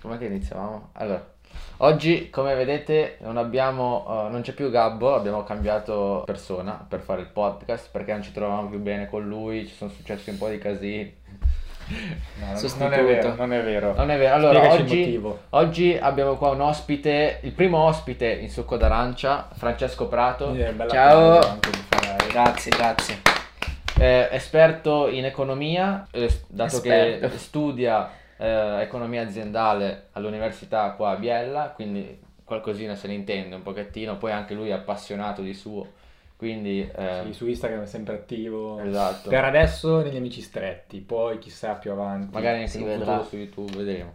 Com'è 0.00 0.16
che 0.16 0.24
iniziavamo? 0.24 0.90
Allora, 0.94 1.22
oggi 1.78 2.30
come 2.30 2.54
vedete 2.54 3.18
non 3.20 3.36
abbiamo, 3.36 4.06
uh, 4.08 4.30
non 4.30 4.40
c'è 4.40 4.52
più 4.52 4.70
Gabbo, 4.70 5.14
abbiamo 5.14 5.44
cambiato 5.44 6.22
persona 6.24 6.84
per 6.88 7.00
fare 7.00 7.20
il 7.20 7.26
podcast 7.26 7.90
perché 7.90 8.12
non 8.12 8.22
ci 8.22 8.32
trovavamo 8.32 8.70
più 8.70 8.78
bene 8.78 9.10
con 9.10 9.28
lui, 9.28 9.66
ci 9.66 9.74
sono 9.74 9.90
successi 9.90 10.30
un 10.30 10.38
po' 10.38 10.48
di 10.48 10.56
casini. 10.56 11.18
No, 11.90 12.68
non 12.78 12.92
è 12.94 13.04
vero, 13.04 13.34
non 13.34 13.52
è 13.52 13.62
vero. 13.62 13.94
Non 13.94 14.10
è 14.10 14.16
vero. 14.16 14.34
Allora, 14.34 14.72
oggi, 14.72 15.20
oggi, 15.50 15.98
abbiamo 16.00 16.36
qua 16.36 16.50
un 16.50 16.60
ospite, 16.62 17.40
il 17.42 17.52
primo 17.52 17.78
ospite 17.78 18.30
in 18.30 18.48
succo 18.48 18.78
d'arancia, 18.78 19.48
Francesco 19.52 20.08
Prato. 20.08 20.56
Ciao. 20.88 21.58
Grazie, 22.30 22.70
grazie. 22.70 23.20
Eh, 23.98 24.28
esperto 24.30 25.08
in 25.08 25.26
economia, 25.26 26.06
eh, 26.10 26.30
dato 26.46 26.76
esperto. 26.76 27.28
che 27.28 27.36
studia 27.36 28.10
eh, 28.40 28.80
economia 28.80 29.22
aziendale 29.22 30.08
all'università 30.12 30.92
qua 30.92 31.10
a 31.10 31.16
Biella, 31.16 31.72
quindi 31.74 32.18
qualcosina 32.42 32.94
se 32.94 33.06
ne 33.06 33.14
intende 33.14 33.54
un 33.54 33.62
pochettino, 33.62 34.16
poi 34.16 34.32
anche 34.32 34.54
lui 34.54 34.70
è 34.70 34.72
appassionato 34.72 35.42
di 35.42 35.52
suo, 35.52 35.86
quindi... 36.36 36.80
Eh... 36.80 37.20
Sì, 37.26 37.32
su 37.34 37.46
Instagram 37.46 37.82
è 37.82 37.86
sempre 37.86 38.14
attivo. 38.14 38.80
Esatto. 38.80 39.28
Per 39.28 39.44
adesso 39.44 40.00
negli 40.00 40.16
amici 40.16 40.40
stretti, 40.40 41.00
poi 41.00 41.38
chissà 41.38 41.74
più 41.74 41.92
avanti. 41.92 42.32
Magari 42.32 42.62
anche 42.62 42.78
in 42.78 42.84
vedrà. 42.84 43.22
su 43.22 43.36
YouTube, 43.36 43.76
vedremo. 43.76 44.14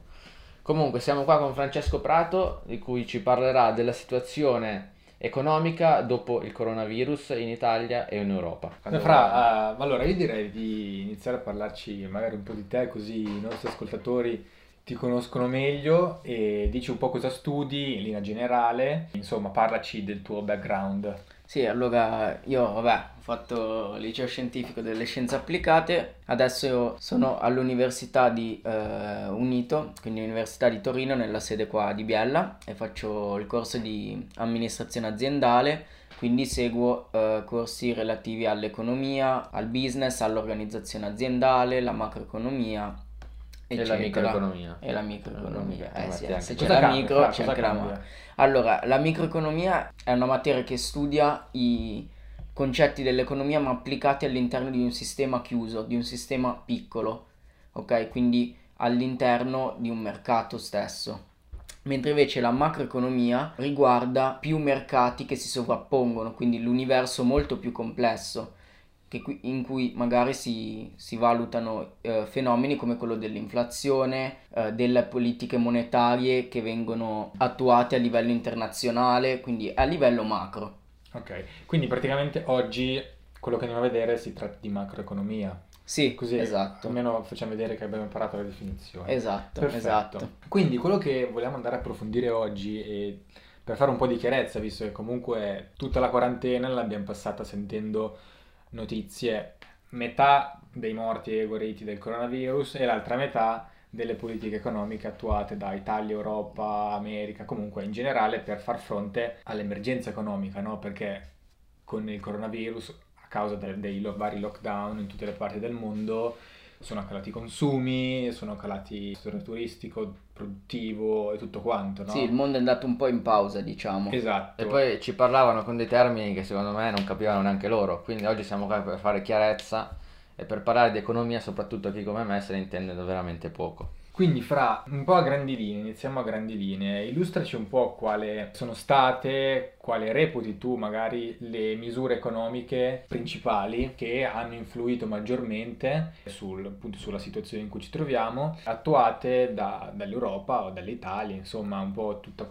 Comunque 0.64 1.00
siamo 1.00 1.24
qua 1.24 1.38
con 1.38 1.54
Francesco 1.54 2.02
Prato, 2.02 2.64
di 2.66 2.80
cui 2.80 3.06
ci 3.06 3.22
parlerà 3.22 3.72
della 3.72 3.92
situazione 3.92 4.94
economica 5.26 6.02
dopo 6.02 6.42
il 6.42 6.52
coronavirus 6.52 7.30
in 7.30 7.50
Italia 7.50 8.08
e 8.08 8.18
in 8.18 8.30
Europa. 8.30 8.72
Fra, 8.82 9.76
uh, 9.78 9.82
allora 9.82 10.04
io 10.04 10.16
direi 10.16 10.52
di 10.52 11.02
iniziare 11.02 11.38
a 11.38 11.40
parlarci 11.40 12.08
magari 12.10 12.36
un 12.36 12.44
po' 12.44 12.54
di 12.54 12.68
te 12.68 12.88
così 12.88 13.24
i 13.24 13.42
nostri 13.42 13.68
ascoltatori 13.68 14.46
ti 14.86 14.94
conoscono 14.94 15.48
meglio 15.48 16.20
e 16.22 16.68
dici 16.70 16.92
un 16.92 17.00
po' 17.00 17.10
cosa 17.10 17.32
studi 17.32 17.96
in 17.96 18.04
linea 18.04 18.22
generale, 18.22 19.08
insomma 19.14 19.50
parlaci 19.50 20.04
del 20.04 20.22
tuo 20.22 20.44
background. 20.44 21.14
Sì, 21.44 21.66
allora 21.66 22.40
io 22.44 22.72
vabbè, 22.72 23.04
ho 23.18 23.22
fatto 23.22 23.96
liceo 23.96 24.28
scientifico 24.28 24.82
delle 24.82 25.06
scienze 25.06 25.36
applicate, 25.36 26.18
adesso 26.26 26.98
sono 27.00 27.40
all'università 27.40 28.30
di 28.30 28.62
eh, 28.64 29.28
Unito, 29.28 29.94
quindi 30.02 30.22
Università 30.22 30.70
di 30.70 30.80
Torino 30.82 31.16
nella 31.16 31.40
sede 31.40 31.66
qua 31.66 31.92
di 31.94 32.04
Biella 32.04 32.60
e 32.64 32.76
faccio 32.76 33.38
il 33.38 33.48
corso 33.48 33.80
di 33.80 34.28
amministrazione 34.36 35.08
aziendale, 35.08 35.86
quindi 36.20 36.46
seguo 36.46 37.10
eh, 37.12 37.42
corsi 37.44 37.92
relativi 37.92 38.46
all'economia, 38.46 39.50
al 39.50 39.66
business, 39.66 40.22
all'organizzazione 40.22 41.08
aziendale, 41.08 41.82
la 41.82 41.92
macroeconomia 41.92 43.05
Eccetera. 43.82 43.96
E 43.96 43.98
la 43.98 44.04
microeconomia. 44.04 44.78
E 44.80 44.92
la 44.92 45.02
microeconomia. 45.02 45.94
Eh, 45.94 46.12
sì, 46.12 46.26
se 46.40 46.56
c'è 46.56 46.68
la 46.68 46.92
micro, 46.92 47.28
c'è 47.30 47.46
anche 47.46 47.62
la 47.62 47.74
macro. 47.74 48.02
Allora, 48.36 48.82
la 48.84 48.98
microeconomia 48.98 49.94
è 50.04 50.12
una 50.12 50.26
materia 50.26 50.64
che 50.64 50.78
studia 50.78 51.48
i 51.52 52.08
concetti 52.54 53.04
dell'economia 53.04 53.60
ma 53.60 53.72
applicati 53.72 54.26
all'interno 54.26 54.70
di 54.70 54.82
un 54.82 54.92
sistema 54.92 55.42
chiuso, 55.42 55.84
di 55.84 55.96
un 55.96 56.04
sistema 56.04 56.54
piccolo, 56.54 57.28
ok? 57.74 58.10
Quindi 58.10 58.56
all'interno 58.78 59.76
di 59.78 59.90
un 59.90 60.00
mercato 60.00 60.58
stesso. 60.58 61.34
Mentre 61.84 62.12
invece 62.12 62.42
la 62.42 62.52
macroeconomia 62.52 63.54
riguarda 63.58 64.32
più 64.40 64.58
mercati 64.58 65.26
che 65.26 65.36
si 65.36 65.48
sovrappongono, 65.48 66.34
quindi 66.34 66.60
l'universo 66.62 67.24
molto 67.24 67.58
più 67.58 67.72
complesso 67.72 68.55
che, 69.22 69.40
in 69.42 69.64
cui 69.64 69.94
magari 69.96 70.34
si, 70.34 70.92
si 70.96 71.16
valutano 71.18 71.96
eh, 72.02 72.26
fenomeni 72.26 72.76
come 72.76 72.98
quello 72.98 73.16
dell'inflazione, 73.16 74.38
eh, 74.54 74.74
delle 74.74 75.04
politiche 75.04 75.58
monetarie 75.58 76.48
che 76.48 76.62
vengono 76.62 77.32
attuate 77.38 77.96
a 77.96 78.00
livello 78.00 78.32
internazionale, 78.32 79.42
quindi 79.42 79.72
a 79.74 79.84
livello 79.84 80.24
macro. 80.24 80.78
Ok, 81.14 81.44
quindi 81.66 81.88
praticamente 81.88 82.44
oggi 82.48 83.02
quello 83.40 83.58
che 83.58 83.66
andiamo 83.66 83.86
a 83.86 83.90
vedere 83.90 84.18
si 84.18 84.34
tratta 84.34 84.58
di 84.60 84.70
macroeconomia. 84.70 85.64
Sì, 85.84 86.16
così 86.16 86.38
esatto. 86.40 86.88
almeno 86.88 87.22
facciamo 87.22 87.52
vedere 87.52 87.76
che 87.76 87.84
abbiamo 87.84 88.04
imparato 88.04 88.38
la 88.38 88.44
definizione. 88.44 89.14
Esatto, 89.14 89.60
Perfetto. 89.60 89.78
esatto. 89.78 90.30
Quindi 90.48 90.78
quello 90.78 90.98
che 90.98 91.30
vogliamo 91.32 91.56
andare 91.56 91.76
a 91.76 91.80
approfondire 91.80 92.30
oggi 92.30 92.82
e 92.82 93.20
per 93.64 93.76
fare 93.78 93.92
un 93.92 93.98
po' 93.98 94.08
di 94.08 94.18
chiarezza, 94.18 94.60
visto 94.60 94.84
che 94.84 94.92
comunque 94.92 95.72
tutta 95.78 96.00
la 96.00 96.10
quarantena 96.10 96.68
l'abbiamo 96.68 97.04
passata 97.04 97.44
sentendo 97.44 98.18
notizie, 98.76 99.56
metà 99.90 100.60
dei 100.72 100.94
morti 100.94 101.38
e 101.38 101.46
guariti 101.46 101.84
del 101.84 101.98
coronavirus 101.98 102.76
e 102.76 102.86
l'altra 102.86 103.16
metà 103.16 103.70
delle 103.90 104.16
politiche 104.16 104.58
economiche 104.58 105.08
attuate 105.08 105.58
da 105.58 105.74
Italia, 105.74 106.16
Europa, 106.16 106.92
America, 106.92 107.46
comunque 107.46 107.84
in 107.84 107.92
generale 107.92 108.40
per 108.40 108.60
far 108.60 108.78
fronte 108.78 109.38
all'emergenza 109.44 110.10
economica, 110.10 110.60
no? 110.60 110.78
Perché 110.78 111.30
con 111.86 112.08
il 112.10 112.20
coronavirus, 112.20 112.94
a 113.16 113.28
causa 113.28 113.56
dei, 113.56 113.80
dei 113.80 114.02
vari 114.02 114.40
lockdown 114.40 115.00
in 115.00 115.08
tutte 115.08 115.26
le 115.26 115.32
parti 115.32 115.60
del 115.60 115.72
mondo, 115.72 116.38
sono 116.80 117.06
calati 117.06 117.30
i 117.30 117.32
consumi, 117.32 118.32
sono 118.34 118.58
calati 118.58 119.10
il 119.10 119.16
settore 119.16 119.42
turistico, 119.42 120.16
produttivo 120.36 121.32
e 121.32 121.38
tutto 121.38 121.62
quanto, 121.62 122.04
no? 122.04 122.12
Sì, 122.12 122.22
il 122.22 122.34
mondo 122.34 122.58
è 122.58 122.60
andato 122.60 122.86
un 122.86 122.98
po' 122.98 123.08
in 123.08 123.22
pausa, 123.22 123.62
diciamo. 123.62 124.12
Esatto. 124.12 124.62
E 124.62 124.66
poi 124.66 125.00
ci 125.00 125.16
parlavano 125.16 125.64
con 125.64 125.78
dei 125.78 125.88
termini 125.88 126.34
che 126.34 126.44
secondo 126.44 126.72
me 126.72 126.92
non 126.92 127.06
capivano 127.06 127.42
neanche 127.42 127.70
loro, 127.70 128.04
quindi 128.04 128.26
oggi 128.26 128.44
siamo 128.44 128.66
qua 128.66 128.82
per 128.82 129.00
fare 129.00 129.22
chiarezza 129.22 129.96
e 130.36 130.44
per 130.44 130.62
parlare 130.62 130.92
di 130.92 130.98
economia, 130.98 131.40
soprattutto 131.40 131.90
chi 131.94 132.04
come 132.04 132.26
me 132.26 132.42
se 132.42 132.52
ne 132.52 132.60
intende 132.60 132.94
veramente 132.94 133.50
poco. 133.50 134.04
Quindi 134.16 134.42
fra 134.42 134.82
un 134.88 135.04
po' 135.04 135.16
a 135.16 135.22
grandi 135.24 135.58
linee, 135.58 135.82
iniziamo 135.82 136.22
a 136.22 136.24
grandi 136.24 136.58
linee, 136.58 137.04
illustraci 137.04 137.58
un 137.58 137.68
po' 137.68 137.96
quali 137.96 138.48
sono 138.54 138.74
state, 138.74 139.74
quale 139.76 140.14
reputi 140.14 140.58
tu 140.58 140.78
magari 140.78 141.36
le 141.40 141.76
misure 141.76 142.16
economiche 142.16 143.04
principali 143.10 143.92
che 143.94 144.24
hanno 144.24 144.54
influito 144.54 145.06
maggiormente 145.06 146.14
sul, 146.28 146.66
appunto, 146.66 146.98
sulla 146.98 147.20
situazione 147.20 147.64
in 147.64 147.70
cui 147.70 147.82
ci 147.82 147.90
troviamo, 147.90 148.58
attuate 148.64 149.54
da, 149.54 149.92
dall'Europa 149.94 150.64
o 150.64 150.70
dall'Italia, 150.70 151.36
insomma 151.36 151.82
un 151.82 151.92
po' 151.92 152.22
tutto 152.22 152.48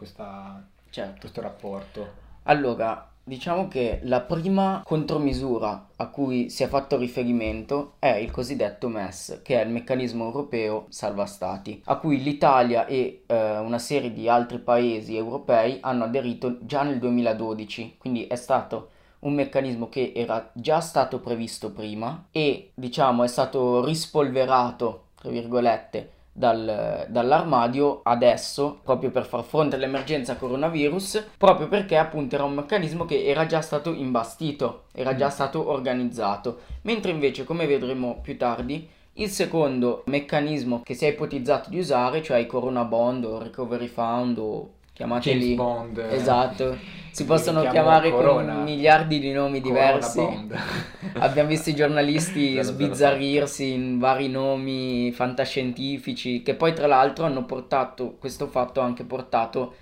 certo. 0.90 1.20
questo 1.20 1.40
rapporto. 1.40 2.12
Allora, 2.42 3.10
Diciamo 3.26 3.68
che 3.68 4.00
la 4.02 4.20
prima 4.20 4.82
contromisura 4.84 5.88
a 5.96 6.08
cui 6.08 6.50
si 6.50 6.62
è 6.62 6.68
fatto 6.68 6.98
riferimento 6.98 7.94
è 7.98 8.16
il 8.16 8.30
cosiddetto 8.30 8.88
MES, 8.88 9.40
che 9.42 9.58
è 9.58 9.64
il 9.64 9.70
meccanismo 9.70 10.26
europeo 10.26 10.84
salva 10.90 11.24
stati, 11.24 11.80
a 11.86 11.96
cui 11.96 12.22
l'Italia 12.22 12.84
e 12.84 13.22
eh, 13.24 13.58
una 13.60 13.78
serie 13.78 14.12
di 14.12 14.28
altri 14.28 14.58
paesi 14.58 15.16
europei 15.16 15.78
hanno 15.80 16.04
aderito 16.04 16.58
già 16.66 16.82
nel 16.82 16.98
2012, 16.98 17.94
quindi 17.96 18.26
è 18.26 18.36
stato 18.36 18.90
un 19.20 19.32
meccanismo 19.32 19.88
che 19.88 20.12
era 20.14 20.50
già 20.52 20.80
stato 20.80 21.18
previsto 21.18 21.72
prima 21.72 22.26
e 22.30 22.72
diciamo 22.74 23.24
è 23.24 23.28
stato 23.28 23.82
rispolverato, 23.82 25.06
tra 25.14 25.30
virgolette, 25.30 26.12
dal, 26.36 27.06
dall'armadio 27.08 28.00
adesso 28.02 28.80
proprio 28.82 29.10
per 29.10 29.24
far 29.24 29.44
fronte 29.44 29.76
all'emergenza 29.76 30.34
coronavirus 30.34 31.28
proprio 31.38 31.68
perché 31.68 31.96
appunto 31.96 32.34
era 32.34 32.42
un 32.42 32.54
meccanismo 32.54 33.04
che 33.04 33.24
era 33.24 33.46
già 33.46 33.60
stato 33.60 33.92
imbastito 33.92 34.86
era 34.92 35.14
già 35.14 35.28
mm. 35.28 35.30
stato 35.30 35.70
organizzato 35.70 36.58
mentre 36.82 37.12
invece 37.12 37.44
come 37.44 37.66
vedremo 37.66 38.18
più 38.20 38.36
tardi 38.36 38.88
il 39.18 39.28
secondo 39.28 40.02
meccanismo 40.06 40.82
che 40.82 40.94
si 40.94 41.04
è 41.04 41.10
ipotizzato 41.10 41.70
di 41.70 41.78
usare 41.78 42.20
cioè 42.20 42.38
i 42.38 42.46
corona 42.46 42.82
bond 42.82 43.24
o 43.24 43.38
recovery 43.38 43.86
fund 43.86 44.36
o 44.38 44.70
chiamateli 44.94 45.40
James 45.40 45.56
Bond. 45.56 45.98
Esatto. 46.10 46.78
Si 47.10 47.24
possono 47.26 47.68
chiamare 47.68 48.10
Corona. 48.10 48.54
con 48.54 48.62
miliardi 48.64 49.18
di 49.20 49.32
nomi 49.32 49.60
diversi. 49.60 50.20
Abbiamo 51.18 51.48
visto 51.48 51.70
i 51.70 51.74
giornalisti 51.74 52.58
sbizzarrirsi 52.62 53.72
in 53.72 53.98
vari 53.98 54.28
nomi 54.28 55.12
fantascientifici 55.12 56.42
che 56.42 56.54
poi 56.54 56.72
tra 56.72 56.86
l'altro 56.86 57.24
hanno 57.24 57.44
portato 57.44 58.16
questo 58.18 58.46
fatto 58.46 58.80
ha 58.80 58.84
anche 58.84 59.04
portato 59.04 59.74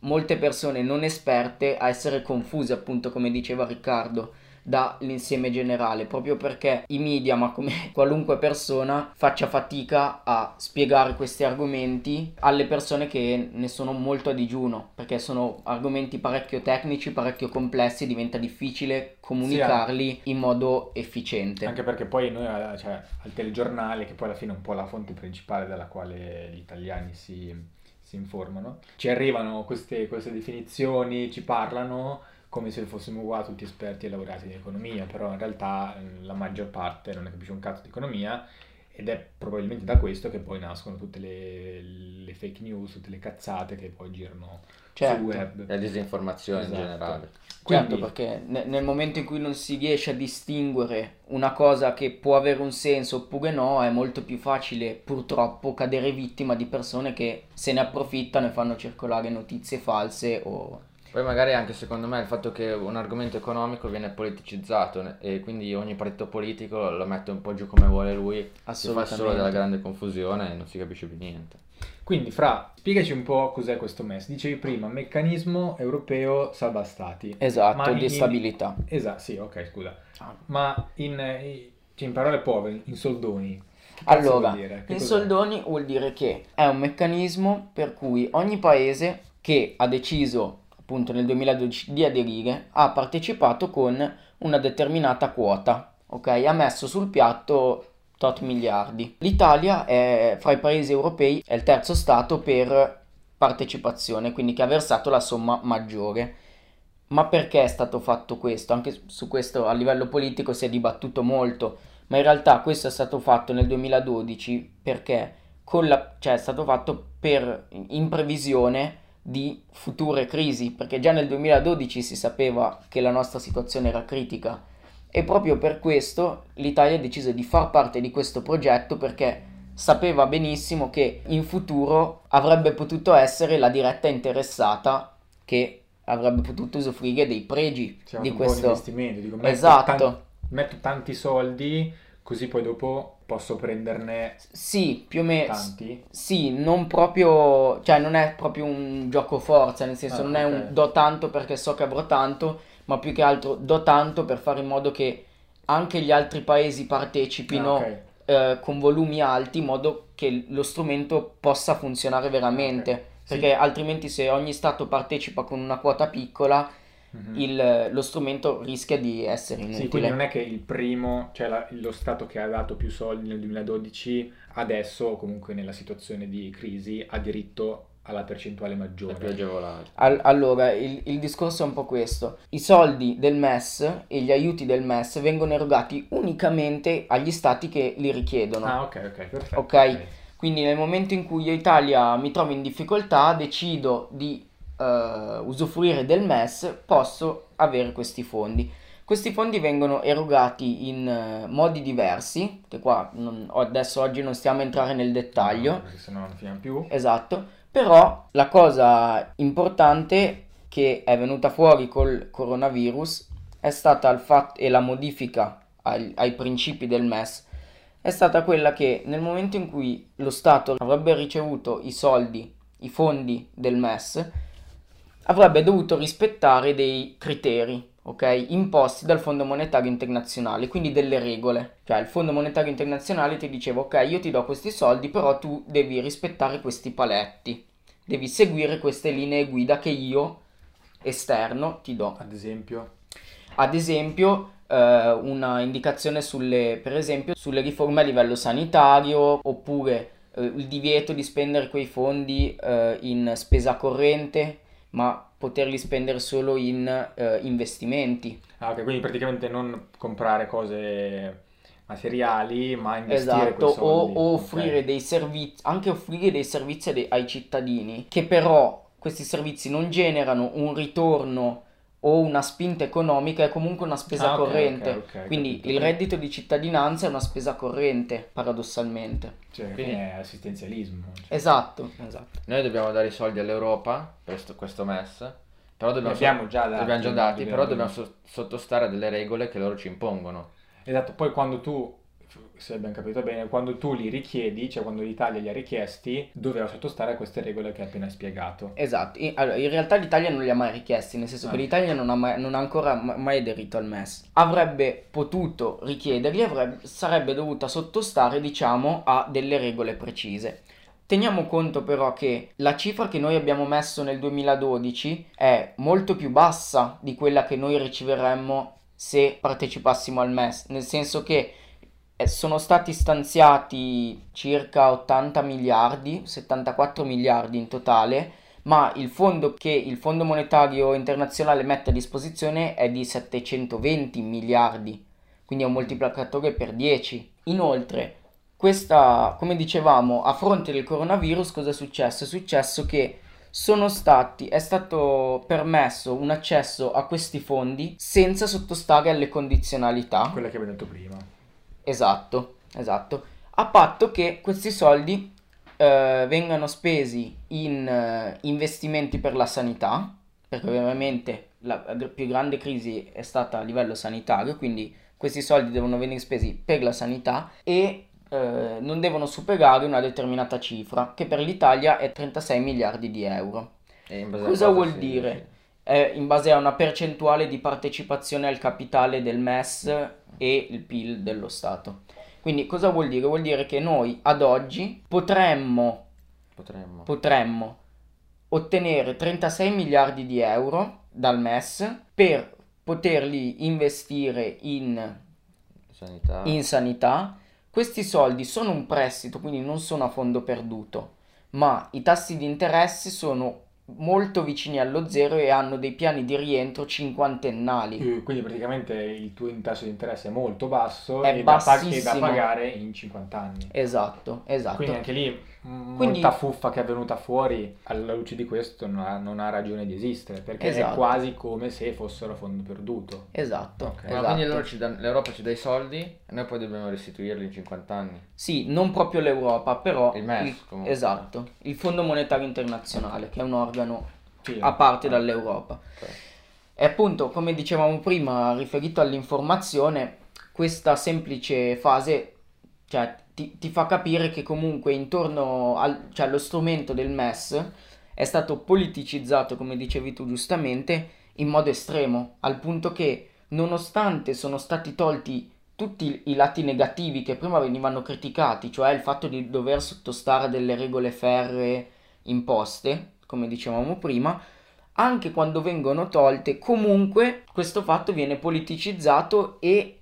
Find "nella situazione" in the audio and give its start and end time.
175.54-176.28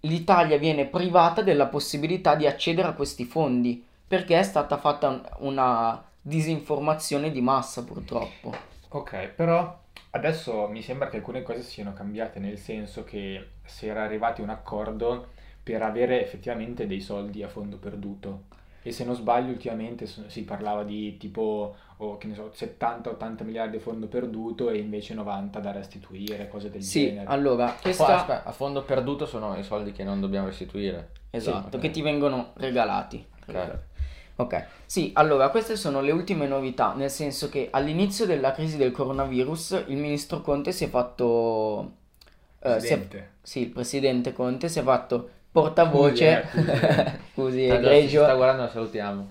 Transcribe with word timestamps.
l'Italia 0.00 0.58
viene 0.58 0.86
privata 0.86 1.42
della 1.42 1.66
possibilità 1.66 2.34
di 2.34 2.46
accedere 2.46 2.88
a 2.88 2.92
questi 2.92 3.24
fondi, 3.24 3.84
perché 4.06 4.38
è 4.38 4.42
stata 4.42 4.78
fatta 4.78 5.36
una 5.38 6.02
disinformazione 6.20 7.30
di 7.30 7.40
massa 7.40 7.84
purtroppo. 7.84 8.54
Ok, 8.90 9.28
però 9.28 9.80
adesso 10.10 10.68
mi 10.68 10.82
sembra 10.82 11.08
che 11.08 11.16
alcune 11.16 11.42
cose 11.42 11.62
siano 11.62 11.92
cambiate, 11.92 12.38
nel 12.38 12.58
senso 12.58 13.04
che 13.04 13.48
si 13.64 13.86
era 13.86 14.02
arrivati 14.02 14.40
a 14.40 14.44
un 14.44 14.50
accordo 14.50 15.28
per 15.62 15.82
avere 15.82 16.22
effettivamente 16.22 16.86
dei 16.86 17.00
soldi 17.00 17.42
a 17.42 17.48
fondo 17.48 17.76
perduto. 17.76 18.44
E 18.88 18.92
se 18.92 19.04
non 19.04 19.14
sbaglio, 19.14 19.50
ultimamente 19.50 20.06
si 20.06 20.44
parlava 20.44 20.82
di 20.82 21.18
tipo 21.18 21.76
o 21.98 22.16
che 22.16 22.26
ne 22.26 22.34
so, 22.34 22.50
70-80 22.54 23.44
miliardi 23.44 23.76
a 23.76 23.80
fondo 23.80 24.06
perduto 24.06 24.70
e 24.70 24.78
invece 24.78 25.12
90 25.12 25.58
da 25.60 25.72
restituire, 25.72 26.48
cose 26.48 26.70
del 26.70 26.82
sì, 26.82 27.06
genere. 27.08 27.26
Sì, 27.26 27.32
allora, 27.32 27.76
questa... 27.80 28.04
Poi, 28.04 28.14
aspetta, 28.14 28.44
a 28.44 28.52
fondo 28.52 28.82
perduto 28.84 29.26
sono 29.26 29.54
i 29.58 29.62
soldi 29.62 29.92
che 29.92 30.04
non 30.04 30.20
dobbiamo 30.20 30.46
restituire. 30.46 31.10
Esatto, 31.28 31.76
sì, 31.76 31.78
che 31.78 31.90
ti 31.90 32.00
vengono 32.00 32.52
regalati. 32.54 33.22
Ok. 33.46 33.78
Ok, 34.36 34.66
sì, 34.86 35.10
allora 35.14 35.50
queste 35.50 35.76
sono 35.76 36.00
le 36.00 36.12
ultime 36.12 36.46
novità, 36.46 36.94
nel 36.94 37.10
senso 37.10 37.48
che 37.48 37.68
all'inizio 37.72 38.24
della 38.24 38.52
crisi 38.52 38.76
del 38.76 38.92
coronavirus 38.92 39.84
il 39.88 39.96
ministro 39.96 40.40
Conte 40.40 40.72
si 40.72 40.84
è 40.84 40.88
fatto... 40.88 41.92
Eh, 42.60 42.80
si 42.80 42.92
è, 42.92 43.28
sì, 43.42 43.60
il 43.62 43.68
presidente 43.70 44.32
Conte 44.32 44.68
si 44.68 44.78
è 44.78 44.82
fatto 44.82 45.30
portavoce... 45.50 46.48
Scusi, 47.32 47.66
eh, 47.66 47.74
egregio. 47.74 48.22
sta 48.22 48.34
guardando, 48.34 48.62
lo 48.62 48.68
salutiamo. 48.68 49.28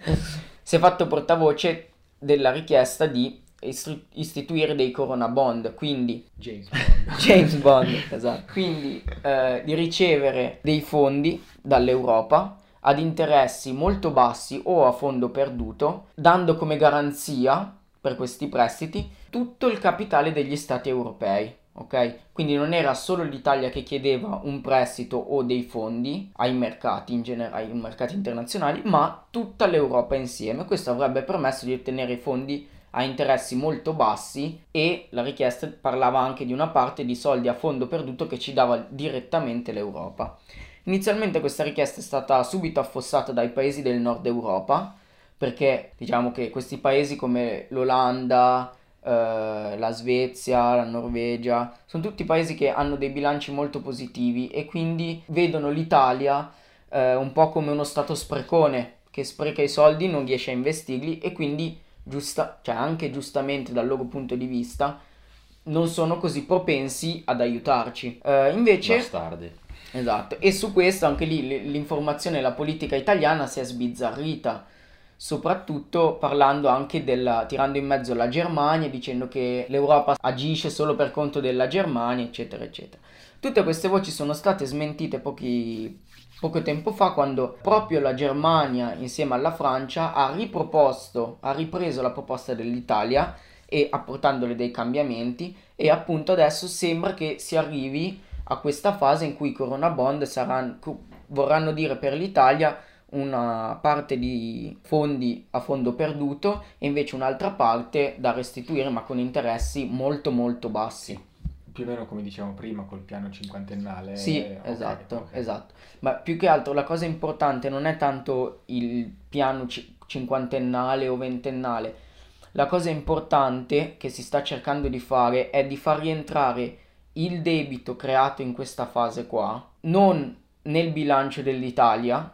si 0.61 0.75
è 0.75 0.79
fatto 0.79 1.07
portavoce 1.07 1.89
della 2.17 2.51
richiesta 2.51 3.05
di 3.05 3.43
istituire 4.13 4.75
dei 4.75 4.91
Corona 4.91 5.27
Bond, 5.27 5.73
quindi 5.73 6.27
James 6.35 6.69
Bond, 6.69 7.17
James 7.17 7.55
Bond 7.55 8.03
esatto. 8.11 8.51
quindi 8.51 9.03
eh, 9.23 9.63
di 9.65 9.73
ricevere 9.73 10.59
dei 10.61 10.81
fondi 10.81 11.43
dall'Europa 11.61 12.57
ad 12.81 12.99
interessi 12.99 13.73
molto 13.73 14.11
bassi 14.11 14.61
o 14.63 14.85
a 14.85 14.91
fondo 14.91 15.29
perduto, 15.29 16.07
dando 16.13 16.55
come 16.55 16.77
garanzia 16.77 17.75
per 17.99 18.15
questi 18.15 18.47
prestiti 18.47 19.09
tutto 19.29 19.67
il 19.67 19.79
capitale 19.79 20.31
degli 20.31 20.55
stati 20.55 20.87
europei 20.87 21.53
ok? 21.79 22.31
Quindi 22.31 22.55
non 22.55 22.73
era 22.73 22.93
solo 22.93 23.23
l'Italia 23.23 23.69
che 23.69 23.83
chiedeva 23.83 24.39
un 24.43 24.61
prestito 24.61 25.17
o 25.17 25.43
dei 25.43 25.63
fondi 25.63 26.31
ai 26.37 26.53
mercati, 26.53 27.13
in 27.13 27.23
gener- 27.23 27.53
ai 27.53 27.71
mercati 27.73 28.15
internazionali, 28.15 28.81
ma 28.85 29.25
tutta 29.29 29.65
l'Europa 29.67 30.15
insieme. 30.15 30.65
Questo 30.65 30.91
avrebbe 30.91 31.23
permesso 31.23 31.65
di 31.65 31.73
ottenere 31.73 32.17
fondi 32.17 32.67
a 32.91 33.03
interessi 33.03 33.55
molto 33.55 33.93
bassi 33.93 34.59
e 34.71 35.07
la 35.11 35.21
richiesta 35.21 35.71
parlava 35.79 36.19
anche 36.19 36.45
di 36.45 36.53
una 36.53 36.67
parte 36.67 37.05
di 37.05 37.15
soldi 37.15 37.47
a 37.47 37.53
fondo 37.53 37.87
perduto 37.87 38.27
che 38.27 38.39
ci 38.39 38.53
dava 38.53 38.83
direttamente 38.89 39.71
l'Europa. 39.71 40.37
Inizialmente 40.83 41.39
questa 41.39 41.63
richiesta 41.63 41.99
è 41.99 42.03
stata 42.03 42.41
subito 42.43 42.79
affossata 42.79 43.31
dai 43.33 43.49
paesi 43.49 43.81
del 43.81 43.99
nord 43.99 44.25
Europa 44.25 44.95
perché 45.37 45.91
diciamo 45.97 46.31
che 46.31 46.49
questi 46.49 46.77
paesi 46.77 47.15
come 47.15 47.67
l'Olanda, 47.69 48.73
eh, 49.07 49.77
la 49.77 49.91
Svezia, 49.91 50.75
la 50.75 50.83
Norvegia, 50.83 51.73
sono 51.85 52.03
tutti 52.03 52.25
paesi 52.25 52.55
che 52.55 52.69
hanno 52.69 52.97
dei 52.97 53.09
bilanci 53.09 53.53
molto 53.53 53.79
positivi 53.79 54.49
e 54.49 54.65
quindi 54.65 55.21
vedono 55.27 55.69
l'Italia 55.69 56.51
uh, 56.89 56.97
un 56.97 57.31
po' 57.31 57.49
come 57.49 57.71
uno 57.71 57.85
stato 57.85 58.15
sprecone 58.15 58.95
che 59.09 59.23
spreca 59.23 59.61
i 59.61 59.69
soldi, 59.69 60.09
non 60.09 60.25
riesce 60.25 60.51
a 60.51 60.55
investirli 60.55 61.19
e 61.19 61.31
quindi 61.31 61.79
giusta, 62.03 62.59
cioè 62.61 62.75
anche 62.75 63.09
giustamente 63.09 63.71
dal 63.71 63.87
loro 63.87 64.03
punto 64.03 64.35
di 64.35 64.45
vista 64.45 64.99
non 65.63 65.87
sono 65.87 66.17
così 66.17 66.43
propensi 66.43 67.21
ad 67.25 67.39
aiutarci. 67.39 68.19
Uh, 68.23 68.51
invece 68.53 68.97
Bastardi. 68.97 69.51
Esatto, 69.91 70.37
e 70.39 70.51
su 70.51 70.73
questo 70.73 71.05
anche 71.05 71.23
lì 71.23 71.71
l'informazione 71.71 72.39
e 72.39 72.41
la 72.41 72.51
politica 72.51 72.97
italiana 72.97 73.47
si 73.47 73.61
è 73.61 73.63
sbizzarrita 73.63 74.65
soprattutto 75.17 76.17
parlando 76.17 76.67
anche 76.67 77.03
della, 77.03 77.45
tirando 77.47 77.79
in 77.79 77.87
mezzo 77.87 78.13
la 78.13 78.29
Germania, 78.29 78.87
dicendo 78.87 79.27
che 79.27 79.65
l'Europa 79.67 80.15
agisce 80.21 80.69
solo 80.69 80.95
per 80.95 81.09
conto 81.09 81.39
della 81.39 81.67
Germania, 81.67 82.23
eccetera, 82.23 82.63
eccetera. 82.63 83.01
Tutte 83.39 83.63
queste 83.63 83.87
voci 83.87 84.11
sono 84.11 84.33
state 84.33 84.65
smentite 84.65 85.19
pochi, 85.19 86.01
poco 86.39 86.61
tempo 86.61 86.91
fa 86.91 87.11
quando 87.11 87.57
proprio 87.61 87.99
la 87.99 88.13
Germania 88.13 88.93
insieme 88.93 89.33
alla 89.33 89.51
Francia 89.51 90.13
ha 90.13 90.31
riproposto, 90.35 91.37
ha 91.41 91.51
ripreso 91.51 92.01
la 92.03 92.11
proposta 92.11 92.53
dell'Italia 92.53 93.35
e 93.65 93.87
apportandole 93.91 94.55
dei 94.55 94.71
cambiamenti 94.71 95.55
e 95.75 95.89
appunto 95.89 96.31
adesso 96.31 96.67
sembra 96.67 97.13
che 97.13 97.37
si 97.39 97.57
arrivi 97.57 98.21
a 98.49 98.57
questa 98.57 98.95
fase 98.95 99.25
in 99.25 99.35
cui 99.35 99.49
i 99.49 99.53
Corona 99.53 99.89
Bond 99.89 100.23
saranno, 100.23 100.77
vorranno 101.27 101.71
dire 101.73 101.97
per 101.97 102.13
l'Italia 102.13 102.79
una 103.17 103.77
parte 103.81 104.17
di 104.17 104.77
fondi 104.81 105.47
a 105.51 105.59
fondo 105.59 105.93
perduto 105.93 106.63
e 106.77 106.87
invece 106.87 107.15
un'altra 107.15 107.51
parte 107.51 108.15
da 108.19 108.31
restituire 108.31 108.89
ma 108.89 109.01
con 109.01 109.19
interessi 109.19 109.85
molto 109.85 110.31
molto 110.31 110.69
bassi. 110.69 111.19
più 111.71 111.83
o 111.85 111.87
meno 111.87 112.05
come 112.07 112.23
dicevamo 112.23 112.53
prima 112.53 112.83
col 112.83 113.01
piano 113.01 113.29
cinquantennale. 113.29 114.15
Sì, 114.15 114.43
eh, 114.43 114.59
esatto, 114.63 115.15
ok. 115.15 115.35
esatto. 115.35 115.73
Ma 115.99 116.13
più 116.13 116.35
che 116.37 116.47
altro 116.47 116.73
la 116.73 116.83
cosa 116.83 117.05
importante 117.05 117.69
non 117.69 117.85
è 117.85 117.97
tanto 117.97 118.61
il 118.65 119.11
piano 119.29 119.67
ci- 119.67 119.95
cinquantennale 120.07 121.07
o 121.07 121.17
ventennale. 121.17 121.95
La 122.53 122.65
cosa 122.65 122.89
importante 122.89 123.97
che 123.97 124.09
si 124.09 124.23
sta 124.23 124.41
cercando 124.41 124.87
di 124.87 124.99
fare 124.99 125.51
è 125.51 125.67
di 125.67 125.77
far 125.77 125.99
rientrare 125.99 126.77
il 127.13 127.41
debito 127.43 127.95
creato 127.95 128.41
in 128.41 128.53
questa 128.53 128.87
fase 128.87 129.27
qua, 129.27 129.63
non 129.81 130.35
nel 130.63 130.91
bilancio 130.91 131.43
dell'Italia, 131.43 132.33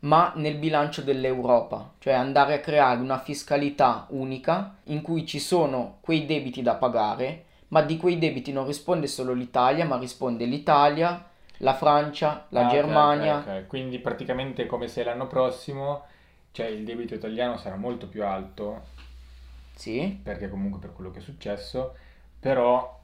ma 0.00 0.32
nel 0.36 0.56
bilancio 0.56 1.02
dell'Europa, 1.02 1.92
cioè 1.98 2.12
andare 2.14 2.54
a 2.54 2.60
creare 2.60 3.00
una 3.00 3.18
fiscalità 3.18 4.06
unica 4.10 4.76
in 4.84 5.02
cui 5.02 5.26
ci 5.26 5.38
sono 5.40 5.98
quei 6.00 6.24
debiti 6.26 6.62
da 6.62 6.74
pagare, 6.76 7.44
ma 7.68 7.82
di 7.82 7.96
quei 7.96 8.18
debiti 8.18 8.52
non 8.52 8.66
risponde 8.66 9.06
solo 9.08 9.32
l'Italia, 9.32 9.84
ma 9.84 9.98
risponde 9.98 10.44
l'Italia, 10.44 11.24
la 11.58 11.74
Francia, 11.74 12.46
la 12.50 12.66
Ah, 12.66 12.68
Germania. 12.68 13.38
ok, 13.38 13.46
ok. 13.46 13.66
Quindi 13.66 13.98
praticamente 13.98 14.66
come 14.66 14.86
se 14.88 15.02
l'anno 15.04 15.26
prossimo, 15.26 16.04
cioè 16.52 16.66
il 16.66 16.84
debito 16.84 17.14
italiano 17.14 17.56
sarà 17.56 17.76
molto 17.76 18.06
più 18.08 18.24
alto, 18.24 18.96
Sì, 19.74 20.18
perché 20.22 20.48
comunque 20.50 20.80
per 20.80 20.92
quello 20.92 21.10
che 21.10 21.18
è 21.18 21.22
successo, 21.22 21.94
però 22.40 22.97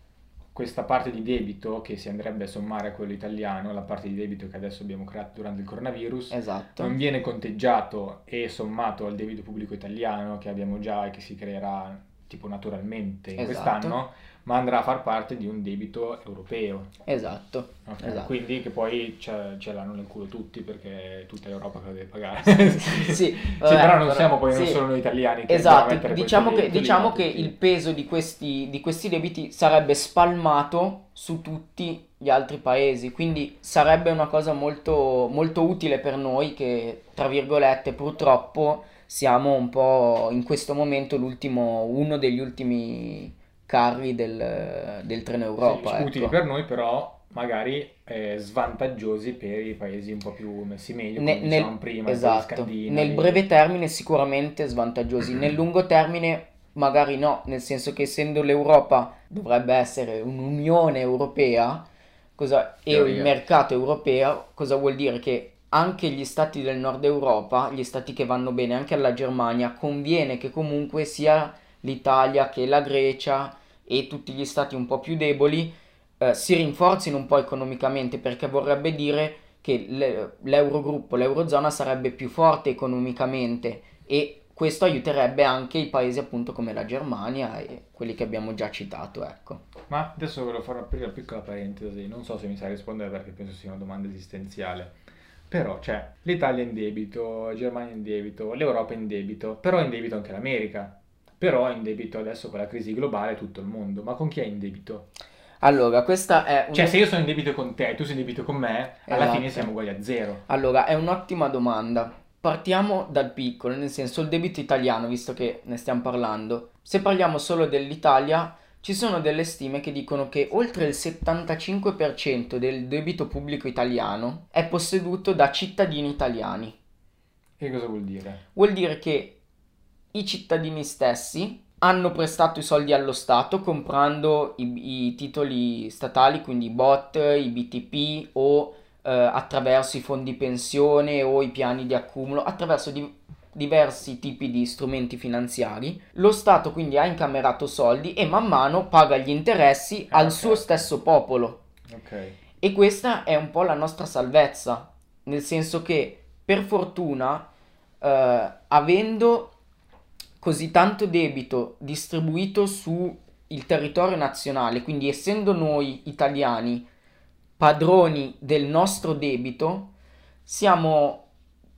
questa 0.54 0.84
parte 0.84 1.10
di 1.10 1.20
debito 1.20 1.80
che 1.80 1.96
si 1.96 2.08
andrebbe 2.08 2.44
a 2.44 2.46
sommare 2.46 2.86
a 2.86 2.92
quello 2.92 3.12
italiano, 3.12 3.72
la 3.72 3.80
parte 3.80 4.06
di 4.06 4.14
debito 4.14 4.46
che 4.46 4.56
adesso 4.56 4.84
abbiamo 4.84 5.02
creato 5.02 5.32
durante 5.34 5.62
il 5.62 5.66
coronavirus, 5.66 6.30
esatto. 6.30 6.84
non 6.84 6.96
viene 6.96 7.20
conteggiato 7.20 8.22
e 8.24 8.48
sommato 8.48 9.04
al 9.06 9.16
debito 9.16 9.42
pubblico 9.42 9.74
italiano 9.74 10.38
che 10.38 10.48
abbiamo 10.48 10.78
già 10.78 11.06
e 11.06 11.10
che 11.10 11.20
si 11.20 11.34
creerà 11.34 12.00
tipo 12.26 12.48
naturalmente 12.48 13.30
in 13.30 13.40
Esatto. 13.40 13.52
quest'anno, 13.60 14.12
ma 14.44 14.56
andrà 14.56 14.80
a 14.80 14.82
far 14.82 15.02
parte 15.02 15.36
di 15.38 15.46
un 15.46 15.62
debito 15.62 16.22
europeo. 16.24 16.88
Esatto. 17.04 17.68
Ok, 17.86 18.02
Esatto. 18.04 18.26
Quindi 18.26 18.60
che 18.60 18.68
poi 18.70 19.16
ce, 19.18 19.56
ce 19.58 19.72
l'hanno 19.72 19.94
nel 19.94 20.06
culo 20.06 20.26
tutti 20.26 20.60
perché 20.60 21.22
è 21.22 21.26
tutta 21.26 21.48
l'Europa 21.48 21.80
che 21.80 21.92
deve 21.92 22.04
pagare. 22.04 22.42
Sì, 22.44 23.14
Sì, 23.14 23.36
vabbè, 23.58 23.74
però 23.74 23.92
non 23.96 24.06
però- 24.08 24.14
siamo 24.14 24.38
poi 24.38 24.54
non 24.54 24.66
sì. 24.66 24.72
solo 24.72 24.86
noi 24.88 24.98
italiani 24.98 25.46
che 25.46 25.54
Esatto, 25.54 26.12
diciamo 26.12 26.52
che, 26.52 26.68
diciamo 26.70 27.12
che 27.12 27.22
il 27.24 27.50
peso 27.50 27.92
di 27.92 28.04
questi, 28.04 28.68
di 28.70 28.80
questi 28.80 29.08
debiti 29.08 29.50
sarebbe 29.50 29.94
spalmato 29.94 31.06
su 31.12 31.40
tutti 31.40 32.06
gli 32.18 32.28
altri 32.28 32.56
paesi, 32.58 33.12
quindi 33.12 33.56
sarebbe 33.60 34.10
una 34.10 34.26
cosa 34.26 34.52
molto, 34.52 35.28
molto 35.30 35.62
utile 35.62 35.98
per 35.98 36.16
noi 36.16 36.52
che, 36.54 37.04
tra 37.14 37.28
virgolette, 37.28 37.92
purtroppo 37.92 38.84
siamo 39.14 39.52
un 39.52 39.68
po' 39.68 40.30
in 40.32 40.42
questo 40.42 40.74
momento 40.74 41.16
l'ultimo, 41.16 41.84
uno 41.84 42.16
degli 42.16 42.40
ultimi 42.40 43.32
carri 43.64 44.16
del, 44.16 45.02
del 45.04 45.22
treno 45.22 45.44
Europa. 45.44 45.98
Sì, 45.98 46.02
utili 46.02 46.24
ecco. 46.24 46.32
per 46.32 46.44
noi, 46.44 46.64
però 46.64 47.16
magari 47.28 47.88
eh, 48.02 48.38
svantaggiosi 48.38 49.34
per 49.34 49.64
i 49.64 49.74
paesi 49.74 50.10
un 50.10 50.18
po' 50.18 50.32
più 50.32 50.64
messi 50.64 50.94
meglio, 50.94 51.20
come 51.20 51.34
Ne- 51.34 51.40
dicevamo 51.42 51.70
nel, 51.70 51.78
prima, 51.78 52.10
esatto, 52.10 52.66
nel 52.66 53.12
breve 53.12 53.46
termine 53.46 53.86
sicuramente 53.86 54.66
svantaggiosi, 54.66 55.34
nel 55.34 55.54
lungo 55.54 55.86
termine 55.86 56.46
magari 56.72 57.16
no, 57.16 57.42
nel 57.44 57.60
senso 57.60 57.92
che 57.92 58.02
essendo 58.02 58.42
l'Europa 58.42 59.18
dovrebbe 59.28 59.74
essere 59.74 60.22
un'Unione 60.22 60.98
Europea 60.98 61.86
cosa, 62.34 62.78
e 62.82 62.96
il 62.96 63.22
mercato 63.22 63.74
europeo, 63.74 64.46
cosa 64.54 64.74
vuol 64.74 64.96
dire? 64.96 65.20
Che 65.20 65.53
anche 65.74 66.08
gli 66.08 66.24
stati 66.24 66.62
del 66.62 66.78
nord 66.78 67.04
Europa, 67.04 67.70
gli 67.72 67.82
stati 67.82 68.12
che 68.12 68.24
vanno 68.24 68.52
bene, 68.52 68.74
anche 68.74 68.94
alla 68.94 69.12
Germania, 69.12 69.72
conviene 69.72 70.38
che 70.38 70.50
comunque 70.50 71.04
sia 71.04 71.52
l'Italia 71.80 72.48
che 72.48 72.64
la 72.64 72.80
Grecia 72.80 73.56
e 73.84 74.06
tutti 74.06 74.32
gli 74.32 74.44
stati 74.44 74.76
un 74.76 74.86
po' 74.86 75.00
più 75.00 75.16
deboli 75.16 75.72
eh, 76.18 76.32
si 76.32 76.54
rinforzino 76.54 77.16
un 77.16 77.26
po' 77.26 77.38
economicamente 77.38 78.18
perché 78.18 78.46
vorrebbe 78.46 78.94
dire 78.94 79.36
che 79.60 79.86
le- 79.88 80.36
l'Eurogruppo, 80.42 81.16
l'Eurozona 81.16 81.70
sarebbe 81.70 82.12
più 82.12 82.28
forte 82.28 82.70
economicamente 82.70 83.82
e 84.06 84.44
questo 84.54 84.84
aiuterebbe 84.84 85.42
anche 85.42 85.78
i 85.78 85.88
paesi 85.88 86.20
appunto 86.20 86.52
come 86.52 86.72
la 86.72 86.84
Germania 86.84 87.58
e 87.58 87.86
quelli 87.90 88.14
che 88.14 88.22
abbiamo 88.22 88.54
già 88.54 88.70
citato, 88.70 89.26
ecco. 89.26 89.62
Ma 89.88 90.12
adesso 90.14 90.44
volevo 90.44 90.62
fare 90.62 90.78
aprire 90.78 91.04
una 91.06 91.12
piccola 91.12 91.40
parentesi, 91.40 92.06
non 92.06 92.22
so 92.24 92.38
se 92.38 92.46
mi 92.46 92.56
sai 92.56 92.70
rispondere 92.70 93.10
perché 93.10 93.32
penso 93.32 93.52
sia 93.52 93.70
una 93.70 93.80
domanda 93.80 94.06
esistenziale. 94.06 95.02
Però, 95.54 95.78
cioè, 95.78 96.04
l'Italia 96.22 96.64
è 96.64 96.66
in 96.66 96.74
debito, 96.74 97.44
la 97.46 97.54
Germania 97.54 97.92
è 97.92 97.94
in 97.94 98.02
debito, 98.02 98.54
l'Europa 98.54 98.92
è 98.92 98.96
in 98.96 99.06
debito, 99.06 99.54
però 99.54 99.78
è 99.78 99.84
in 99.84 99.90
debito 99.90 100.16
anche 100.16 100.32
l'America. 100.32 100.98
Però 101.38 101.68
è 101.68 101.74
in 101.76 101.84
debito 101.84 102.18
adesso 102.18 102.50
con 102.50 102.58
la 102.58 102.66
crisi 102.66 102.92
globale 102.92 103.36
tutto 103.36 103.60
il 103.60 103.66
mondo. 103.66 104.02
Ma 104.02 104.14
con 104.14 104.26
chi 104.26 104.40
è 104.40 104.44
in 104.44 104.58
debito? 104.58 105.10
Allora, 105.60 106.02
questa 106.02 106.44
è 106.44 106.64
un- 106.66 106.74
Cioè, 106.74 106.86
se 106.86 106.96
io 106.96 107.06
sono 107.06 107.20
in 107.20 107.26
debito 107.26 107.52
con 107.54 107.72
te 107.76 107.90
e 107.90 107.94
tu 107.94 108.02
sei 108.02 108.14
in 108.14 108.18
debito 108.18 108.42
con 108.42 108.56
me, 108.56 108.94
alla 109.06 109.22
Esatto. 109.22 109.36
fine 109.36 109.48
siamo 109.48 109.70
uguali 109.70 109.90
a 109.90 110.02
zero. 110.02 110.42
Allora, 110.46 110.86
è 110.86 110.94
un'ottima 110.94 111.46
domanda. 111.46 112.12
Partiamo 112.40 113.06
dal 113.08 113.30
piccolo, 113.32 113.76
nel 113.76 113.90
senso 113.90 114.22
il 114.22 114.28
debito 114.28 114.58
italiano, 114.58 115.06
visto 115.06 115.34
che 115.34 115.60
ne 115.66 115.76
stiamo 115.76 116.00
parlando. 116.00 116.70
Se 116.82 117.00
parliamo 117.00 117.38
solo 117.38 117.66
dell'Italia, 117.66 118.56
ci 118.84 118.92
sono 118.92 119.22
delle 119.22 119.44
stime 119.44 119.80
che 119.80 119.92
dicono 119.92 120.28
che 120.28 120.50
oltre 120.52 120.84
il 120.84 120.90
75% 120.90 122.56
del 122.56 122.86
debito 122.86 123.26
pubblico 123.28 123.66
italiano 123.66 124.48
è 124.50 124.66
posseduto 124.66 125.32
da 125.32 125.50
cittadini 125.50 126.10
italiani. 126.10 126.70
Che 127.56 127.70
cosa 127.70 127.86
vuol 127.86 128.04
dire? 128.04 128.48
Vuol 128.52 128.74
dire 128.74 128.98
che 128.98 129.40
i 130.10 130.26
cittadini 130.26 130.84
stessi 130.84 131.62
hanno 131.78 132.12
prestato 132.12 132.60
i 132.60 132.62
soldi 132.62 132.92
allo 132.92 133.12
Stato 133.12 133.60
comprando 133.60 134.52
i, 134.58 135.06
i 135.06 135.14
titoli 135.14 135.88
statali, 135.88 136.42
quindi 136.42 136.66
i 136.66 136.70
BOT, 136.70 137.16
i 137.16 137.48
BTP 137.48 138.36
o 138.36 138.74
eh, 139.00 139.10
attraverso 139.10 139.96
i 139.96 140.00
fondi 140.00 140.34
pensione 140.34 141.22
o 141.22 141.40
i 141.40 141.48
piani 141.48 141.86
di 141.86 141.94
accumulo, 141.94 142.42
attraverso 142.42 142.90
di- 142.90 143.14
diversi 143.54 144.18
tipi 144.18 144.50
di 144.50 144.66
strumenti 144.66 145.16
finanziari. 145.16 146.00
Lo 146.14 146.32
Stato 146.32 146.72
quindi 146.72 146.98
ha 146.98 147.06
incamerato 147.06 147.66
soldi 147.66 148.12
e 148.14 148.26
man 148.26 148.46
mano 148.46 148.88
paga 148.88 149.16
gli 149.16 149.30
interessi 149.30 150.06
Ah, 150.10 150.18
al 150.18 150.32
suo 150.32 150.54
stesso 150.54 151.00
popolo. 151.00 151.62
Ok. 151.92 152.30
E 152.58 152.72
questa 152.72 153.24
è 153.24 153.36
un 153.36 153.50
po' 153.50 153.62
la 153.62 153.74
nostra 153.74 154.06
salvezza, 154.06 154.92
nel 155.24 155.42
senso 155.42 155.82
che 155.82 156.22
per 156.44 156.62
fortuna, 156.62 157.48
eh, 157.98 158.50
avendo 158.68 159.50
così 160.38 160.70
tanto 160.70 161.06
debito 161.06 161.76
distribuito 161.78 162.66
su 162.66 163.16
il 163.48 163.66
territorio 163.66 164.16
nazionale, 164.16 164.82
quindi 164.82 165.08
essendo 165.08 165.52
noi 165.52 166.02
italiani 166.04 166.86
padroni 167.56 168.34
del 168.38 168.64
nostro 168.64 169.12
debito, 169.14 169.92
siamo 170.42 171.23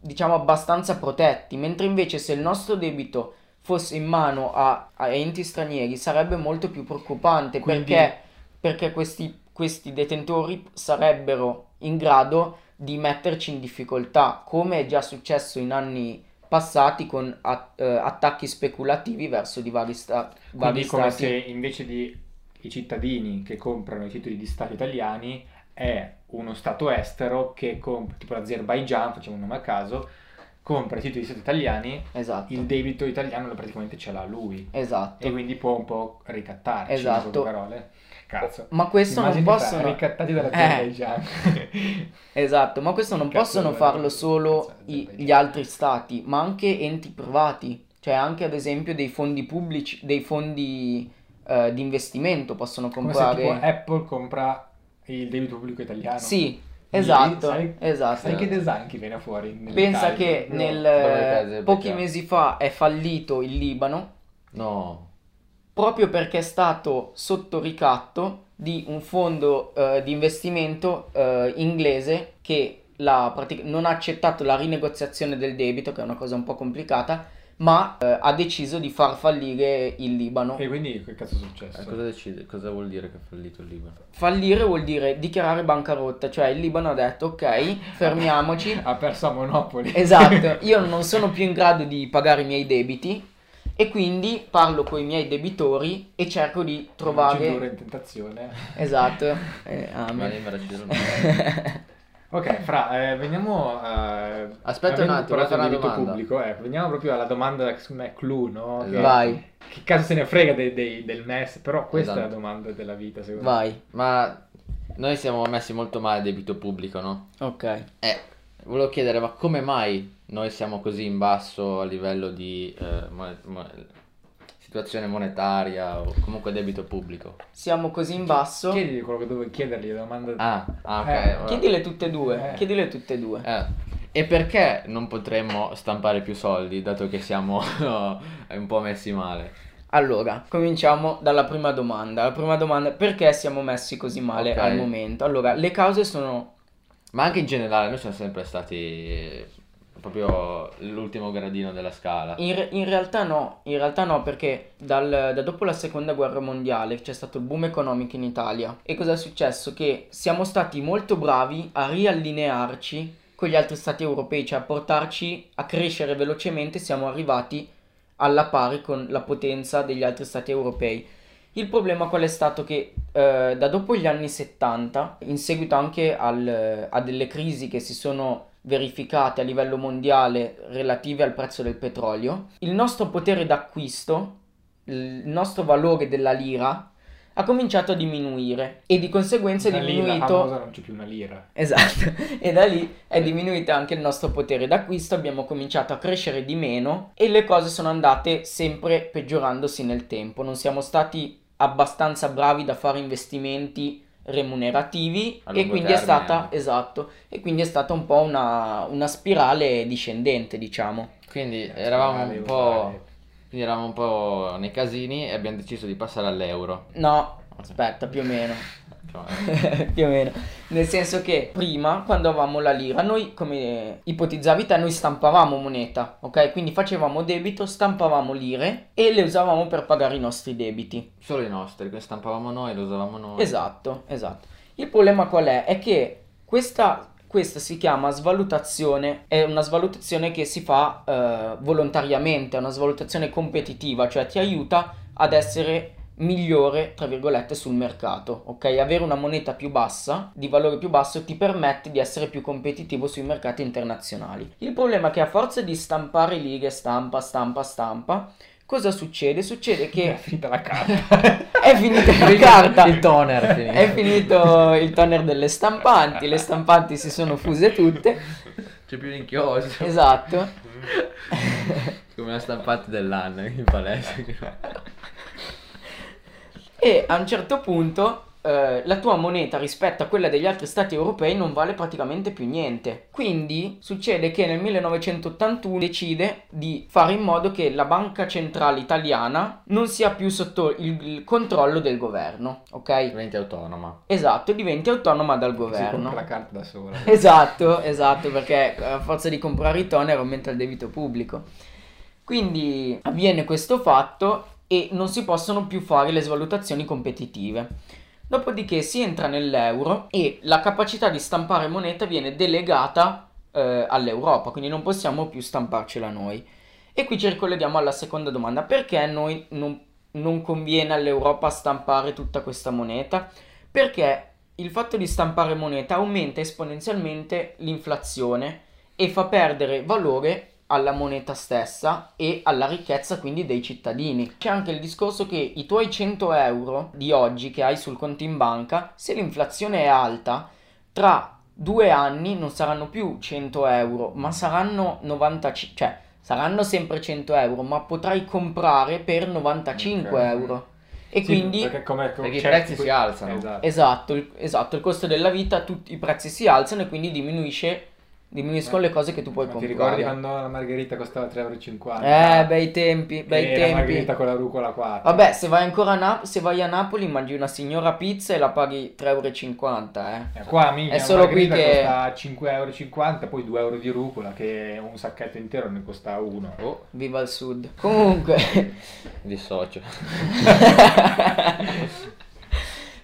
diciamo 0.06 0.34
abbastanza 0.34 0.96
protetti, 0.96 1.56
mentre 1.56 1.86
invece 1.86 2.18
se 2.18 2.32
il 2.32 2.40
nostro 2.40 2.74
debito 2.76 3.34
fosse 3.60 3.96
in 3.96 4.04
mano 4.06 4.52
a, 4.52 4.90
a 4.94 5.08
enti 5.08 5.42
stranieri 5.42 5.96
sarebbe 5.96 6.36
molto 6.36 6.70
più 6.70 6.84
preoccupante 6.84 7.58
Quindi- 7.60 7.84
perché, 7.92 8.18
perché 8.60 8.92
questi, 8.92 9.40
questi 9.52 9.92
detentori 9.92 10.64
sarebbero 10.72 11.70
in 11.78 11.96
grado 11.96 12.58
di 12.76 12.96
metterci 12.98 13.50
in 13.52 13.60
difficoltà, 13.60 14.42
come 14.46 14.80
è 14.80 14.86
già 14.86 15.02
successo 15.02 15.58
in 15.58 15.72
anni 15.72 16.22
passati 16.48 17.06
con 17.06 17.36
a- 17.42 17.72
eh, 17.74 17.84
attacchi 17.84 18.46
speculativi 18.46 19.26
verso 19.26 19.60
di 19.60 19.70
vari, 19.70 19.94
sta- 19.94 20.32
vari 20.52 20.72
Quindi 20.72 20.80
è 20.82 20.86
come 20.86 21.10
stati. 21.10 21.24
se 21.24 21.36
invece 21.48 21.84
di 21.86 22.24
i 22.62 22.70
cittadini 22.70 23.42
che 23.42 23.56
comprano 23.56 24.06
i 24.06 24.10
titoli 24.10 24.36
di 24.36 24.46
Stato 24.46 24.72
italiani 24.74 25.44
è 25.78 26.10
uno 26.28 26.54
Stato 26.54 26.90
estero 26.90 27.52
che 27.52 27.78
compra, 27.78 28.16
tipo 28.18 28.32
l'Azerbaigian, 28.32 29.12
facciamo 29.12 29.34
un 29.36 29.42
nome 29.42 29.56
a 29.56 29.60
caso, 29.60 30.08
compra 30.62 30.96
i 30.98 31.00
titoli 31.02 31.20
di 31.20 31.26
Stato 31.26 31.40
italiani, 31.40 32.02
Esatto, 32.12 32.52
il 32.54 32.62
debito 32.64 33.04
italiano 33.04 33.52
praticamente 33.54 33.98
ce 33.98 34.10
l'ha 34.10 34.24
lui 34.24 34.66
esatto. 34.70 35.24
e 35.26 35.30
quindi 35.30 35.54
può 35.54 35.76
un 35.76 35.84
po' 35.84 36.20
ricattarci, 36.24 36.92
in 36.92 36.98
Esatto. 36.98 37.28
poche 37.30 37.50
parole. 37.52 37.90
Cazzo. 38.26 38.66
Ma 38.70 38.86
questo 38.86 39.20
non 39.20 39.30
Immagini 39.36 39.44
possono... 39.56 39.80
fra- 39.82 39.90
ricattati 39.90 40.32
Eh. 40.32 40.34
dall'Azerbaigian. 40.34 41.22
Esatto, 42.32 42.80
ma 42.80 42.92
questo 42.92 43.16
non 43.16 43.28
Cazzo, 43.28 43.38
possono 43.60 43.72
farlo 43.74 44.08
solo 44.08 44.72
i- 44.86 45.08
gli 45.14 45.30
altri 45.30 45.62
stati, 45.64 46.22
ma 46.26 46.40
anche 46.40 46.80
enti 46.80 47.10
privati, 47.10 47.84
cioè 48.00 48.14
anche 48.14 48.44
ad 48.44 48.52
esempio 48.54 48.94
dei 48.94 49.08
fondi 49.08 49.44
pubblici, 49.44 50.00
dei 50.04 50.20
fondi 50.20 51.08
eh, 51.46 51.72
di 51.72 51.80
investimento 51.80 52.56
possono 52.56 52.88
Come 52.88 53.12
se 53.12 53.22
comprare. 53.22 53.42
tipo 53.54 53.64
Apple 53.66 54.04
compra 54.04 54.65
il 55.06 55.28
debito 55.28 55.56
pubblico 55.56 55.82
italiano. 55.82 56.18
Sì, 56.18 56.60
esatto, 56.90 57.48
sai- 57.48 57.74
esatto. 57.78 58.20
Sai 58.20 58.36
che 58.36 58.48
design 58.48 58.86
che 58.86 58.98
viene 58.98 59.18
fuori? 59.18 59.50
Pensa 59.50 60.12
che 60.12 60.46
no, 60.50 60.56
nel, 60.56 61.62
pochi 61.64 61.92
mesi 61.92 62.22
fa 62.22 62.56
è 62.56 62.70
fallito 62.70 63.42
il 63.42 63.56
Libano 63.56 64.14
No. 64.52 65.08
proprio 65.74 66.08
perché 66.08 66.38
è 66.38 66.42
stato 66.42 67.10
sotto 67.14 67.60
ricatto 67.60 68.44
di 68.54 68.84
un 68.88 69.00
fondo 69.02 69.74
eh, 69.74 70.02
di 70.02 70.12
investimento 70.12 71.10
eh, 71.12 71.52
inglese 71.56 72.34
che 72.40 72.84
la 73.00 73.30
pratic- 73.34 73.62
non 73.64 73.84
ha 73.84 73.90
accettato 73.90 74.42
la 74.44 74.56
rinegoziazione 74.56 75.36
del 75.36 75.54
debito, 75.54 75.92
che 75.92 76.00
è 76.00 76.04
una 76.04 76.14
cosa 76.14 76.34
un 76.34 76.44
po' 76.44 76.54
complicata, 76.54 77.26
ma 77.58 77.96
eh, 77.98 78.18
ha 78.20 78.32
deciso 78.34 78.78
di 78.78 78.90
far 78.90 79.16
fallire 79.16 79.94
il 79.98 80.16
Libano. 80.16 80.58
E 80.58 80.68
quindi 80.68 81.02
che 81.02 81.14
cazzo 81.14 81.36
è 81.36 81.38
successo? 81.38 81.80
Eh, 81.80 81.84
cosa, 81.84 82.02
decide, 82.02 82.46
cosa 82.46 82.70
vuol 82.70 82.88
dire 82.88 83.10
che 83.10 83.16
ha 83.16 83.20
fallito 83.26 83.62
il 83.62 83.68
Libano? 83.68 83.94
Fallire 84.10 84.64
vuol 84.64 84.84
dire 84.84 85.18
dichiarare 85.18 85.64
bancarotta, 85.64 86.30
cioè 86.30 86.48
il 86.48 86.60
Libano 86.60 86.90
ha 86.90 86.94
detto 86.94 87.26
ok, 87.26 87.94
fermiamoci. 87.94 88.78
ha 88.82 88.94
perso 88.96 89.28
a 89.28 89.32
Monopoli. 89.32 89.92
Esatto, 89.94 90.58
io 90.66 90.84
non 90.84 91.02
sono 91.02 91.30
più 91.30 91.44
in 91.44 91.52
grado 91.52 91.84
di 91.84 92.08
pagare 92.08 92.42
i 92.42 92.46
miei 92.46 92.66
debiti 92.66 93.34
e 93.74 93.88
quindi 93.88 94.44
parlo 94.48 94.82
con 94.82 95.00
i 95.00 95.04
miei 95.04 95.28
debitori 95.28 96.12
e 96.14 96.28
cerco 96.28 96.62
di 96.62 96.90
trovare... 96.94 97.50
Non 97.50 97.64
in 97.64 97.76
tentazione. 97.76 98.50
Esatto. 98.76 99.36
Eh, 99.64 99.88
amen. 99.92 100.32
Ok, 102.30 102.60
Fra, 102.62 103.12
eh, 103.12 103.16
veniamo 103.16 103.78
a... 103.80 104.48
Aspetta 104.62 105.02
un 105.02 105.10
attimo, 105.10 105.38
parlato 105.38 105.62
di 105.62 105.68
debito 105.68 105.92
pubblico, 105.92 106.42
ecco, 106.42 106.62
veniamo 106.62 106.88
proprio 106.88 107.14
alla 107.14 107.24
domanda 107.24 107.72
che 107.72 107.94
me 107.94 108.12
clou, 108.14 108.46
no? 108.46 108.84
Esatto. 108.84 109.00
Vai. 109.00 109.44
Che 109.68 109.80
caso 109.84 110.04
se 110.04 110.14
ne 110.14 110.26
frega 110.26 110.52
dei, 110.52 110.74
dei, 110.74 111.04
del 111.04 111.24
MES, 111.24 111.58
però 111.58 111.86
questa 111.88 112.12
esatto. 112.12 112.18
è 112.18 112.20
la 112.22 112.26
esatto. 112.28 112.40
domanda 112.40 112.72
della 112.72 112.94
vita, 112.94 113.22
secondo 113.22 113.48
Vai. 113.48 113.68
me. 113.68 113.82
Ma 113.90 114.46
noi 114.96 115.16
siamo 115.16 115.44
messi 115.44 115.72
molto 115.72 116.00
male 116.00 116.20
a 116.20 116.22
debito 116.22 116.56
pubblico, 116.56 117.00
no? 117.00 117.28
Ok. 117.38 117.84
Eh, 118.00 118.20
volevo 118.64 118.88
chiedere, 118.88 119.20
ma 119.20 119.28
come 119.28 119.60
mai 119.60 120.14
noi 120.26 120.50
siamo 120.50 120.80
così 120.80 121.04
in 121.04 121.18
basso 121.18 121.80
a 121.80 121.84
livello 121.84 122.30
di 122.30 122.74
eh, 122.76 123.08
situazione 124.76 125.06
monetaria 125.06 126.00
o 126.00 126.14
comunque 126.20 126.52
debito 126.52 126.84
pubblico? 126.84 127.36
Siamo 127.50 127.90
così 127.90 128.14
in 128.14 128.26
basso. 128.26 128.72
Chiedi 128.72 129.00
quello 129.00 129.18
che 129.20 129.26
dovevi 129.26 129.50
chiedergli, 129.50 129.92
domanda. 129.92 130.34
Ah, 130.36 130.66
ah 130.82 131.00
ok. 131.00 131.08
Eh, 131.08 131.36
chiedile 131.46 131.80
tutte 131.80 132.06
e 132.06 132.10
due. 132.10 132.52
Eh. 132.52 132.54
Chiedile 132.56 132.88
tutte 132.88 133.14
e 133.14 133.18
due. 133.18 133.40
Eh. 133.42 133.64
E 134.12 134.24
perché 134.24 134.82
non 134.86 135.08
potremmo 135.08 135.74
stampare 135.74 136.20
più 136.20 136.34
soldi, 136.34 136.82
dato 136.82 137.08
che 137.08 137.20
siamo 137.20 137.62
un 137.80 138.66
po' 138.66 138.80
messi 138.80 139.12
male? 139.12 139.64
Allora, 139.90 140.44
cominciamo 140.46 141.18
dalla 141.22 141.44
prima 141.44 141.72
domanda. 141.72 142.24
La 142.24 142.32
prima 142.32 142.56
domanda 142.56 142.90
è 142.90 142.92
perché 142.92 143.32
siamo 143.32 143.62
messi 143.62 143.96
così 143.96 144.20
male 144.20 144.52
okay. 144.52 144.70
al 144.70 144.76
momento? 144.76 145.24
Allora, 145.24 145.54
le 145.54 145.70
cause 145.70 146.04
sono... 146.04 146.54
Ma 147.12 147.24
anche 147.24 147.38
in 147.38 147.46
generale, 147.46 147.88
noi 147.88 147.98
siamo 147.98 148.14
sempre 148.14 148.44
stati 148.44 149.44
proprio 150.00 150.70
l'ultimo 150.78 151.30
gradino 151.30 151.72
della 151.72 151.90
scala. 151.90 152.34
In, 152.38 152.68
in, 152.70 152.84
realtà 152.84 153.24
no, 153.24 153.60
in 153.64 153.76
realtà 153.76 154.04
no, 154.04 154.22
perché 154.22 154.72
dal, 154.78 155.32
da 155.34 155.42
dopo 155.42 155.64
la 155.64 155.72
seconda 155.72 156.14
guerra 156.14 156.40
mondiale 156.40 157.00
c'è 157.00 157.12
stato 157.12 157.38
il 157.38 157.44
boom 157.44 157.64
economico 157.64 158.16
in 158.16 158.24
Italia. 158.24 158.76
E 158.82 158.94
cosa 158.94 159.12
è 159.12 159.16
successo? 159.16 159.72
Che 159.72 160.06
siamo 160.10 160.44
stati 160.44 160.80
molto 160.80 161.16
bravi 161.16 161.70
a 161.72 161.88
riallinearci 161.88 163.14
con 163.34 163.48
gli 163.48 163.56
altri 163.56 163.76
stati 163.76 164.02
europei, 164.02 164.46
cioè 164.46 164.60
a 164.60 164.62
portarci 164.62 165.50
a 165.54 165.64
crescere 165.64 166.14
velocemente, 166.14 166.78
siamo 166.78 167.06
arrivati 167.06 167.68
alla 168.16 168.46
pari 168.46 168.80
con 168.80 169.06
la 169.10 169.20
potenza 169.20 169.82
degli 169.82 170.02
altri 170.02 170.24
stati 170.24 170.50
europei. 170.50 171.06
Il 171.52 171.68
problema 171.68 172.08
qual 172.08 172.22
è 172.22 172.26
stato? 172.26 172.64
Che 172.64 172.92
eh, 173.12 173.56
da 173.56 173.68
dopo 173.68 173.96
gli 173.96 174.06
anni 174.06 174.28
70, 174.28 175.18
in 175.20 175.38
seguito 175.38 175.74
anche 175.74 176.16
al, 176.16 176.88
a 176.90 177.00
delle 177.00 177.26
crisi 177.26 177.68
che 177.68 177.80
si 177.80 177.94
sono 177.94 178.48
verificate 178.66 179.40
a 179.40 179.44
livello 179.44 179.76
mondiale 179.76 180.56
relative 180.68 181.22
al 181.22 181.34
prezzo 181.34 181.62
del 181.62 181.76
petrolio, 181.76 182.48
il 182.60 182.72
nostro 182.72 183.08
potere 183.08 183.46
d'acquisto, 183.46 184.38
il 184.84 185.22
nostro 185.24 185.64
valore 185.64 186.08
della 186.08 186.32
lira 186.32 186.90
ha 187.38 187.44
cominciato 187.44 187.92
a 187.92 187.94
diminuire 187.94 188.82
e 188.86 188.98
di 188.98 189.10
conseguenza 189.10 189.68
è 189.68 189.72
diminuito 189.72 190.44
lira 190.44 190.58
non 190.58 190.70
c'è 190.70 190.80
più 190.80 190.94
una 190.94 191.04
lira. 191.04 191.48
Esatto. 191.52 192.12
e 192.40 192.52
da 192.52 192.64
lì 192.64 192.94
è 193.06 193.22
diminuito 193.22 193.72
anche 193.72 193.94
il 193.94 194.00
nostro 194.00 194.30
potere 194.30 194.66
d'acquisto, 194.66 195.14
abbiamo 195.14 195.44
cominciato 195.44 195.92
a 195.92 195.98
crescere 195.98 196.44
di 196.44 196.54
meno 196.54 197.12
e 197.14 197.28
le 197.28 197.44
cose 197.44 197.68
sono 197.68 197.88
andate 197.88 198.44
sempre 198.44 199.02
peggiorandosi 199.02 199.84
nel 199.84 200.06
tempo. 200.06 200.42
Non 200.42 200.56
siamo 200.56 200.80
stati 200.80 201.38
abbastanza 201.56 202.28
bravi 202.30 202.64
da 202.64 202.74
fare 202.74 202.98
investimenti 202.98 204.04
remunerativi 204.26 205.38
e 205.38 205.42
quindi 205.66 205.68
termine. 205.68 205.94
è 205.94 205.96
stata 205.96 206.48
esatto 206.50 207.10
e 207.28 207.40
quindi 207.40 207.62
è 207.62 207.64
stata 207.64 207.92
un 207.92 208.06
po' 208.06 208.20
una, 208.20 208.86
una 208.88 209.06
spirale 209.06 209.86
discendente 209.86 210.58
diciamo. 210.58 211.10
Quindi 211.30 211.70
eravamo 211.74 212.32
un 212.32 212.42
po' 212.42 213.00
quindi 213.48 213.64
eravamo 213.64 213.86
un 213.86 213.92
po' 213.92 214.56
nei 214.58 214.70
casini 214.70 215.28
e 215.28 215.34
abbiamo 215.34 215.56
deciso 215.56 215.86
di 215.86 215.94
passare 215.94 216.26
all'euro. 216.26 216.86
No 216.94 217.44
aspetta 217.58 218.06
più 218.06 218.20
o 218.20 218.24
meno 218.24 218.54
più 219.94 220.04
o 220.04 220.08
meno. 220.08 220.30
Nel 220.68 220.86
senso 220.86 221.22
che 221.22 221.50
prima, 221.52 222.02
quando 222.04 222.28
avevamo 222.28 222.60
la 222.60 222.72
lira, 222.72 223.02
noi, 223.02 223.34
come 223.34 224.00
ipotizzavi 224.04 224.66
te, 224.66 224.76
noi 224.76 224.90
stampavamo 224.90 225.56
moneta, 225.56 226.18
ok? 226.20 226.52
Quindi 226.52 226.72
facevamo 226.72 227.22
debito, 227.22 227.66
stampavamo 227.66 228.32
lire 228.32 228.88
e 228.94 229.12
le 229.12 229.22
usavamo 229.22 229.66
per 229.66 229.86
pagare 229.86 230.16
i 230.16 230.20
nostri 230.20 230.56
debiti. 230.56 231.12
Solo 231.20 231.42
i 231.42 231.48
nostri, 231.48 231.88
che 231.90 232.00
stampavamo 232.00 232.50
noi, 232.50 232.74
le 232.74 232.80
usavamo 232.80 233.18
noi. 233.18 233.40
Esatto, 233.40 234.02
esatto. 234.06 234.46
Il 234.74 234.88
problema 234.88 235.26
qual 235.26 235.46
è? 235.46 235.64
È 235.64 235.78
che 235.78 236.22
questa 236.44 237.10
questa 237.26 237.58
si 237.58 237.76
chiama 237.76 238.10
svalutazione, 238.10 239.24
è 239.28 239.42
una 239.42 239.60
svalutazione 239.60 240.30
che 240.30 240.44
si 240.46 240.62
fa 240.62 241.02
eh, 241.04 241.56
volontariamente, 241.60 242.56
è 242.56 242.60
una 242.60 242.70
svalutazione 242.70 243.28
competitiva, 243.28 244.08
cioè 244.08 244.26
ti 244.26 244.38
aiuta 244.38 244.94
ad 245.12 245.32
essere 245.32 245.95
migliore, 246.16 246.94
tra 246.94 247.06
virgolette, 247.06 247.54
sul 247.54 247.74
mercato, 247.74 248.42
ok? 248.46 248.64
Avere 248.64 249.02
una 249.02 249.14
moneta 249.14 249.52
più 249.52 249.70
bassa, 249.70 250.30
di 250.34 250.48
valore 250.48 250.78
più 250.78 250.88
basso, 250.88 251.24
ti 251.24 251.34
permette 251.34 251.90
di 251.90 251.98
essere 251.98 252.28
più 252.28 252.40
competitivo 252.40 253.06
sui 253.06 253.22
mercati 253.22 253.62
internazionali. 253.62 254.54
Il 254.58 254.72
problema 254.72 255.08
è 255.08 255.10
che 255.10 255.20
a 255.20 255.26
forza 255.26 255.62
di 255.62 255.74
stampare 255.74 256.36
lighe, 256.36 256.70
stampa, 256.70 257.20
stampa, 257.20 257.62
stampa, 257.62 258.32
cosa 258.64 258.90
succede? 258.90 259.42
Succede 259.42 259.88
che... 259.90 260.14
È 260.14 260.16
finita 260.16 260.48
la 260.48 260.60
carta. 260.60 261.48
è 261.60 261.76
finita 261.76 262.12
la 262.18 262.36
carta. 262.36 262.86
Il 262.86 262.98
toner 262.98 263.42
è 263.42 263.54
finito. 263.54 263.72
È 263.72 263.90
finito 263.92 264.74
il 264.74 264.92
toner 264.92 265.22
delle 265.24 265.48
stampanti, 265.48 266.28
le 266.28 266.38
stampanti 266.38 266.96
si 266.96 267.10
sono 267.10 267.36
fuse 267.36 267.72
tutte. 267.72 268.20
C'è 268.86 268.96
più 268.96 269.08
l'inchioso. 269.08 269.84
Esatto. 269.84 270.48
Come 272.14 272.32
la 272.32 272.38
stampante 272.38 272.90
dell'anno 272.90 273.44
in 273.44 273.64
palestra. 273.64 274.84
e 276.86 277.04
a 277.04 277.16
un 277.16 277.26
certo 277.26 277.58
punto 277.58 278.22
eh, 278.42 278.82
la 278.84 278.98
tua 278.98 279.16
moneta 279.16 279.58
rispetto 279.58 280.04
a 280.04 280.06
quella 280.06 280.28
degli 280.28 280.46
altri 280.46 280.66
stati 280.66 280.94
europei 280.94 281.34
non 281.34 281.52
vale 281.52 281.72
praticamente 281.72 282.30
più 282.30 282.46
niente. 282.46 283.08
Quindi 283.10 283.78
succede 283.80 284.30
che 284.30 284.46
nel 284.46 284.60
1981 284.60 285.78
decide 285.80 286.42
di 286.48 286.86
fare 286.88 287.14
in 287.14 287.22
modo 287.22 287.50
che 287.50 287.70
la 287.70 287.86
banca 287.86 288.28
centrale 288.28 288.78
italiana 288.78 289.62
non 289.64 289.88
sia 289.88 290.10
più 290.10 290.28
sotto 290.28 290.76
il, 290.78 291.04
il 291.04 291.24
controllo 291.24 291.80
del 291.80 291.98
governo, 291.98 292.62
ok? 292.70 293.08
Diventi 293.08 293.36
autonoma. 293.36 294.02
Esatto, 294.06 294.52
diventi 294.52 294.88
autonoma 294.88 295.36
dal 295.36 295.56
governo. 295.56 296.10
Si 296.10 296.14
la 296.14 296.24
carta 296.24 296.58
da 296.58 296.62
sola. 296.62 296.98
Esatto, 297.04 297.80
esatto, 297.80 298.30
perché 298.30 298.76
a 298.80 299.00
forza 299.00 299.28
di 299.28 299.38
comprare 299.38 299.80
i 299.80 299.88
toner 299.88 300.18
aumenta 300.18 300.52
il 300.52 300.56
debito 300.56 300.88
pubblico. 300.88 301.42
Quindi 302.22 302.98
avviene 303.02 303.44
questo 303.44 303.78
fatto 303.80 304.54
e 304.66 304.88
non 304.92 305.08
si 305.08 305.24
possono 305.24 305.66
più 305.66 305.80
fare 305.80 306.10
le 306.10 306.20
svalutazioni 306.20 306.84
competitive. 306.84 307.68
Dopodiché 308.28 308.82
si 308.82 309.02
entra 309.02 309.28
nell'euro 309.28 310.08
e 310.10 310.40
la 310.42 310.60
capacità 310.60 311.08
di 311.08 311.20
stampare 311.20 311.68
moneta 311.68 312.06
viene 312.06 312.34
delegata 312.34 313.30
eh, 313.52 313.86
all'Europa, 313.88 314.50
quindi 314.50 314.68
non 314.68 314.82
possiamo 314.82 315.26
più 315.28 315.40
stamparcela 315.40 316.10
noi. 316.10 316.44
E 316.92 317.04
qui 317.04 317.18
ci 317.18 317.28
ricolleghiamo 317.28 317.78
alla 317.78 317.92
seconda 317.92 318.30
domanda, 318.30 318.62
perché 318.62 319.06
noi 319.06 319.46
non, 319.50 319.80
non 320.12 320.42
conviene 320.42 320.94
all'Europa 320.94 321.50
stampare 321.50 322.12
tutta 322.12 322.40
questa 322.40 322.70
moneta? 322.70 323.30
Perché 323.70 324.30
il 324.56 324.70
fatto 324.70 324.96
di 324.96 325.06
stampare 325.06 325.54
moneta 325.54 325.96
aumenta 325.96 326.40
esponenzialmente 326.40 327.54
l'inflazione 327.58 328.62
e 328.96 329.10
fa 329.10 329.26
perdere 329.26 329.84
valore 329.84 330.52
alla 330.68 330.92
moneta 330.92 331.34
stessa 331.34 332.12
e 332.16 332.40
alla 332.42 332.66
ricchezza 332.66 333.18
quindi 333.18 333.46
dei 333.46 333.62
cittadini. 333.62 334.36
C'è 334.36 334.48
anche 334.48 334.72
il 334.72 334.80
discorso 334.80 335.26
che 335.26 335.36
i 335.36 335.66
tuoi 335.66 335.90
100 335.90 336.32
euro 336.32 336.90
di 336.94 337.12
oggi 337.12 337.50
che 337.50 337.62
hai 337.62 337.76
sul 337.76 337.96
conto 337.96 338.24
in 338.24 338.36
banca, 338.36 338.92
se 338.96 339.14
l'inflazione 339.14 339.84
è 339.84 339.86
alta, 339.86 340.48
tra 340.92 341.38
due 341.52 341.90
anni 341.90 342.36
non 342.36 342.50
saranno 342.50 342.88
più 342.88 343.18
100 343.18 343.66
euro, 343.66 344.12
ma 344.14 344.30
saranno 344.30 344.98
95, 345.02 345.76
cioè 345.76 345.98
saranno 346.20 346.62
sempre 346.62 347.00
100 347.00 347.34
euro, 347.34 347.62
ma 347.62 347.80
potrai 347.80 348.24
comprare 348.24 348.98
per 348.98 349.28
95 349.28 350.08
okay. 350.08 350.30
euro. 350.30 350.66
E 351.08 351.20
sì, 351.20 351.26
quindi 351.26 351.60
perché, 351.60 351.82
come, 351.84 352.12
come 352.12 352.28
perché 352.28 352.46
i 352.46 352.50
prezzi 352.50 352.74
si 352.74 352.88
alzano. 352.88 353.36
Esatto. 353.36 353.66
Esatto 353.66 354.14
il, 354.14 354.30
esatto, 354.36 354.76
il 354.76 354.82
costo 354.82 355.06
della 355.06 355.30
vita, 355.30 355.60
tutti 355.60 355.92
i 355.92 355.98
prezzi 355.98 356.28
si 356.28 356.48
alzano 356.48 356.82
e 356.82 356.88
quindi 356.88 357.12
diminuisce 357.12 357.86
diminuiscono 358.28 358.82
le 358.82 358.90
cose 358.90 359.14
che 359.14 359.22
tu 359.22 359.32
puoi 359.32 359.46
Ma 359.46 359.52
ti 359.52 359.58
comprare. 359.66 359.96
ricordi 359.96 360.02
quando 360.02 360.28
la 360.42 360.48
margherita 360.48 360.96
costava 360.96 361.26
3,50 361.26 362.02
Eh, 362.42 362.44
bei 362.46 362.70
tempi, 362.70 363.22
bei 363.22 363.44
e 363.44 363.50
la 363.50 363.54
tempi. 363.64 363.72
margherita 363.74 364.14
con 364.14 364.26
la 364.26 364.34
rucola 364.34 364.70
4. 364.72 365.00
Vabbè, 365.10 365.32
se 365.32 365.48
vai 365.48 365.62
ancora 365.64 365.92
a, 365.92 365.94
Nap- 365.94 366.24
se 366.24 366.40
vai 366.40 366.60
a 366.60 366.66
Napoli 366.66 367.06
mangi 367.06 367.32
una 367.34 367.46
signora 367.46 367.92
pizza 367.94 368.34
e 368.34 368.38
la 368.38 368.50
paghi 368.50 368.94
3,50 368.98 369.06
euro, 369.08 369.26
eh. 370.34 370.40
Eh, 370.40 370.44
qua 370.44 370.70
minchia, 370.72 370.96
È 370.96 370.98
la 370.98 371.04
solo 371.04 371.28
qui 371.28 371.46
margherita 371.46 371.54
che- 371.54 371.84
costa 371.86 372.12
5,50 372.14 373.14
euro, 373.14 373.26
poi 373.28 373.44
2 373.44 373.60
euro 373.60 373.76
di 373.78 373.88
rucola, 373.88 374.32
che 374.34 374.80
un 374.82 374.98
sacchetto 374.98 375.38
intero 375.38 375.70
ne 375.70 375.82
costa 375.84 376.18
uno. 376.18 376.54
Oh, 376.60 376.84
Viva 376.90 377.20
il 377.20 377.28
sud. 377.28 377.68
Comunque, 377.80 378.74
dissocio. 379.22 379.80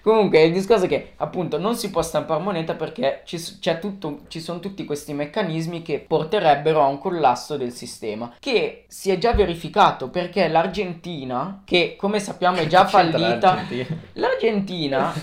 comunque 0.03 0.43
il 0.43 0.53
discorso 0.53 0.85
è 0.85 0.87
che 0.87 1.13
appunto 1.17 1.57
non 1.57 1.75
si 1.75 1.89
può 1.89 2.01
stampare 2.01 2.41
moneta 2.43 2.75
perché 2.75 3.21
ci, 3.25 3.39
tutto, 3.79 4.19
ci 4.27 4.39
sono 4.39 4.59
tutti 4.59 4.85
questi 4.85 5.13
meccanismi 5.13 5.81
che 5.81 6.03
porterebbero 6.05 6.81
a 6.81 6.87
un 6.87 6.99
collasso 6.99 7.57
del 7.57 7.71
sistema 7.71 8.33
che 8.39 8.85
si 8.87 9.09
è 9.09 9.17
già 9.17 9.33
verificato 9.33 10.09
perché 10.09 10.47
l'Argentina, 10.47 11.61
che 11.65 11.95
come 11.97 12.19
sappiamo 12.19 12.57
è 12.57 12.67
già 12.67 12.85
fallita, 12.85 13.55
l'Argentina. 13.55 14.01
l'Argentina 14.13 15.13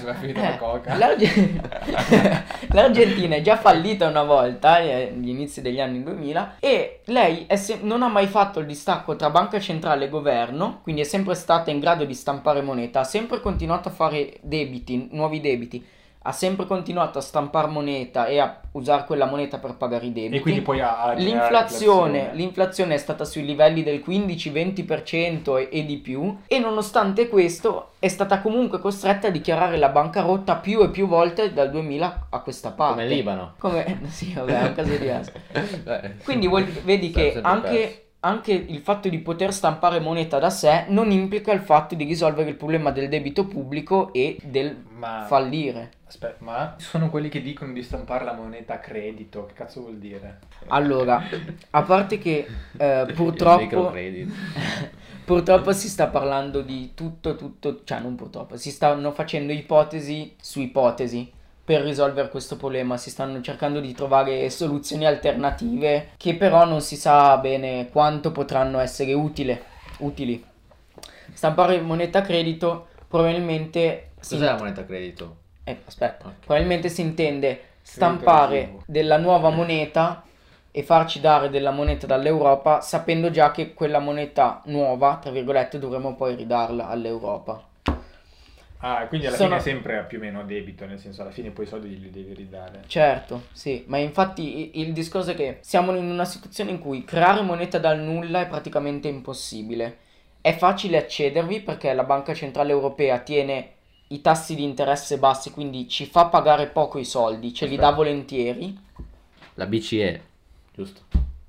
Eh, 0.94 0.96
l'Arge- 0.96 1.60
L'Argentina 2.72 3.36
è 3.36 3.42
già 3.42 3.56
fallita 3.56 4.08
una 4.08 4.22
volta 4.22 4.78
eh, 4.78 5.08
agli 5.14 5.28
inizi 5.28 5.60
degli 5.60 5.80
anni 5.80 6.02
2000 6.02 6.56
e 6.60 7.00
lei 7.06 7.44
è 7.46 7.56
se- 7.56 7.80
non 7.82 8.02
ha 8.02 8.08
mai 8.08 8.26
fatto 8.26 8.60
il 8.60 8.66
distacco 8.66 9.16
tra 9.16 9.30
banca 9.30 9.58
centrale 9.60 10.06
e 10.06 10.08
governo, 10.08 10.80
quindi 10.82 11.00
è 11.02 11.04
sempre 11.04 11.34
stata 11.34 11.70
in 11.70 11.80
grado 11.80 12.04
di 12.04 12.14
stampare 12.14 12.62
moneta, 12.62 13.00
ha 13.00 13.04
sempre 13.04 13.40
continuato 13.40 13.88
a 13.88 13.92
fare 13.92 14.36
debiti, 14.40 14.69
nuovi 15.11 15.40
debiti, 15.40 15.85
ha 16.24 16.33
sempre 16.33 16.66
continuato 16.66 17.16
a 17.16 17.22
stampare 17.22 17.68
moneta 17.68 18.26
e 18.26 18.38
a 18.38 18.61
usare 18.72 19.04
quella 19.06 19.24
moneta 19.24 19.56
per 19.59 19.74
pagare 19.76 20.04
i 20.04 20.12
debiti. 20.12 20.37
E 20.37 20.40
quindi 20.40 20.61
poi 20.61 20.80
a, 20.80 20.98
a 21.00 21.14
generare 21.14 21.22
L'inflazione, 21.50 22.11
l'inflazione. 22.11 22.35
l'inflazione 22.35 22.94
è 22.94 22.98
stata 22.98 23.24
sui 23.24 23.44
livelli 23.46 23.83
del 23.83 24.02
15-20% 24.06 25.56
e, 25.59 25.68
e 25.72 25.85
di 25.87 25.96
più 25.96 26.37
e 26.46 26.59
nonostante 26.59 27.28
questo 27.28 27.92
è 27.98 28.09
stata 28.09 28.40
comunque 28.42 28.80
costretta 28.80 29.28
a 29.28 29.30
dichiarare 29.30 29.78
la 29.78 29.88
bancarotta 29.88 30.56
più 30.56 30.83
e 30.83 30.90
più 30.90 31.06
volte 31.06 31.54
dal 31.54 31.70
2000 31.70 32.26
a 32.28 32.40
questa 32.40 32.70
parte. 32.72 33.02
Come 33.02 33.09
Libano. 33.14 33.54
Come, 33.59 34.00
sì, 34.09 34.33
vabbè, 34.35 34.61
è 34.61 34.66
un 34.68 34.74
caso 34.74 34.90
diverso. 34.90 35.33
Quindi 36.24 36.46
vuol- 36.48 36.64
vedi 36.66 37.11
che 37.11 37.30
perso. 37.33 37.48
anche, 37.48 38.10
anche 38.20 38.52
il 38.52 38.80
fatto 38.80 39.09
di 39.09 39.18
poter 39.18 39.52
stampare 39.52 39.98
moneta 39.98 40.38
da 40.38 40.50
sé 40.50 40.85
non 40.88 41.11
implica 41.11 41.52
il 41.52 41.61
fatto 41.61 41.94
di 41.94 42.04
risolvere 42.04 42.50
il 42.50 42.56
problema 42.56 42.90
del 42.90 43.09
debito 43.09 43.46
pubblico 43.46 44.12
e 44.12 44.37
del 44.42 44.76
Ma, 44.90 45.24
fallire. 45.26 45.92
aspetta, 46.06 46.44
ma 46.44 46.74
sono 46.78 47.09
quelli 47.09 47.30
che 47.30 47.40
dicono 47.40 47.72
di 47.72 47.83
stampare 47.83 48.24
la 48.24 48.35
moneta 48.35 48.74
a 48.74 48.78
credito, 48.78 49.46
che 49.46 49.54
cazzo 49.54 49.80
vuol 49.80 49.96
dire? 49.96 50.40
Allora, 50.68 51.22
a 51.70 51.83
parte 51.83 52.18
che 52.18 52.46
eh, 52.76 53.06
purtroppo... 53.14 53.92
Purtroppo 55.22 55.72
si 55.72 55.88
sta 55.88 56.09
parlando 56.09 56.61
di 56.61 56.90
tutto, 56.94 57.37
tutto, 57.37 57.83
cioè 57.85 58.00
non 58.00 58.16
purtroppo, 58.16 58.56
si 58.56 58.72
stanno 58.72 59.12
facendo 59.12 59.52
ipotesi 59.52 60.35
su 60.40 60.59
ipotesi 60.59 61.30
per 61.70 61.83
risolvere 61.83 62.30
questo 62.30 62.56
problema, 62.56 62.96
si 62.96 63.11
stanno 63.11 63.40
cercando 63.42 63.78
di 63.78 63.94
trovare 63.94 64.50
soluzioni 64.50 65.06
alternative 65.06 66.09
che 66.16 66.35
però 66.35 66.64
non 66.64 66.80
si 66.80 66.96
sa 66.96 67.37
bene 67.37 67.88
quanto 67.92 68.33
potranno 68.33 68.80
essere 68.80 69.12
utile, 69.12 69.62
utili. 69.98 70.44
Stampare 71.33 71.80
moneta 71.80 72.22
credito 72.22 72.88
probabilmente 73.06 74.09
si, 74.18 74.35
Cos'è 74.35 74.46
la 74.46 74.56
moneta 74.56 74.85
credito? 74.85 75.37
eh, 75.62 75.78
aspetta, 75.87 76.26
Ok. 76.26 76.33
probabilmente 76.44 76.88
si 76.88 77.02
intende 77.02 77.61
stampare 77.83 78.78
della 78.87 79.18
nuova 79.18 79.50
moneta 79.50 80.24
e 80.72 80.83
farci 80.83 81.20
dare 81.20 81.50
della 81.50 81.70
moneta 81.70 82.09
dall'Europa 82.09 82.80
sapendo 82.80 83.30
già 83.30 83.52
che 83.52 83.74
quella 83.74 84.00
moneta 84.00 84.61
nuova, 84.64 85.18
tra 85.22 85.30
virgolette, 85.30 85.78
dovremo 85.78 86.16
poi 86.16 86.35
ridarla 86.35 86.88
all'Europa. 86.88 87.62
Ah, 88.82 89.06
quindi 89.08 89.26
alla 89.26 89.36
Sono- 89.36 89.48
fine 89.50 89.60
è 89.60 89.62
sempre 89.62 90.04
più 90.08 90.16
o 90.18 90.20
meno 90.22 90.42
debito, 90.44 90.86
nel 90.86 90.98
senso 90.98 91.20
alla 91.20 91.30
fine 91.30 91.50
poi 91.50 91.66
i 91.66 91.68
soldi 91.68 92.00
li 92.00 92.10
devi 92.10 92.32
ridare. 92.32 92.82
Certo, 92.86 93.44
sì, 93.52 93.84
ma 93.88 93.98
infatti 93.98 94.80
il 94.80 94.92
discorso 94.94 95.32
è 95.32 95.34
che 95.34 95.58
siamo 95.60 95.94
in 95.94 96.04
una 96.10 96.24
situazione 96.24 96.70
in 96.70 96.78
cui 96.78 97.04
creare 97.04 97.42
moneta 97.42 97.78
dal 97.78 97.98
nulla 98.00 98.40
è 98.40 98.46
praticamente 98.46 99.08
impossibile. 99.08 99.98
È 100.40 100.56
facile 100.56 100.96
accedervi 100.96 101.60
perché 101.60 101.92
la 101.92 102.04
Banca 102.04 102.32
Centrale 102.32 102.70
Europea 102.72 103.18
tiene 103.18 103.72
i 104.08 104.22
tassi 104.22 104.54
di 104.54 104.64
interesse 104.64 105.18
bassi, 105.18 105.50
quindi 105.50 105.86
ci 105.86 106.06
fa 106.06 106.26
pagare 106.26 106.66
poco 106.68 106.98
i 106.98 107.04
soldi, 107.04 107.52
ce 107.52 107.66
li 107.66 107.76
dà 107.76 107.88
Aspetta. 107.88 107.96
volentieri. 107.96 108.78
La 109.54 109.66
BCE, 109.66 110.22
giusto? 110.74 111.02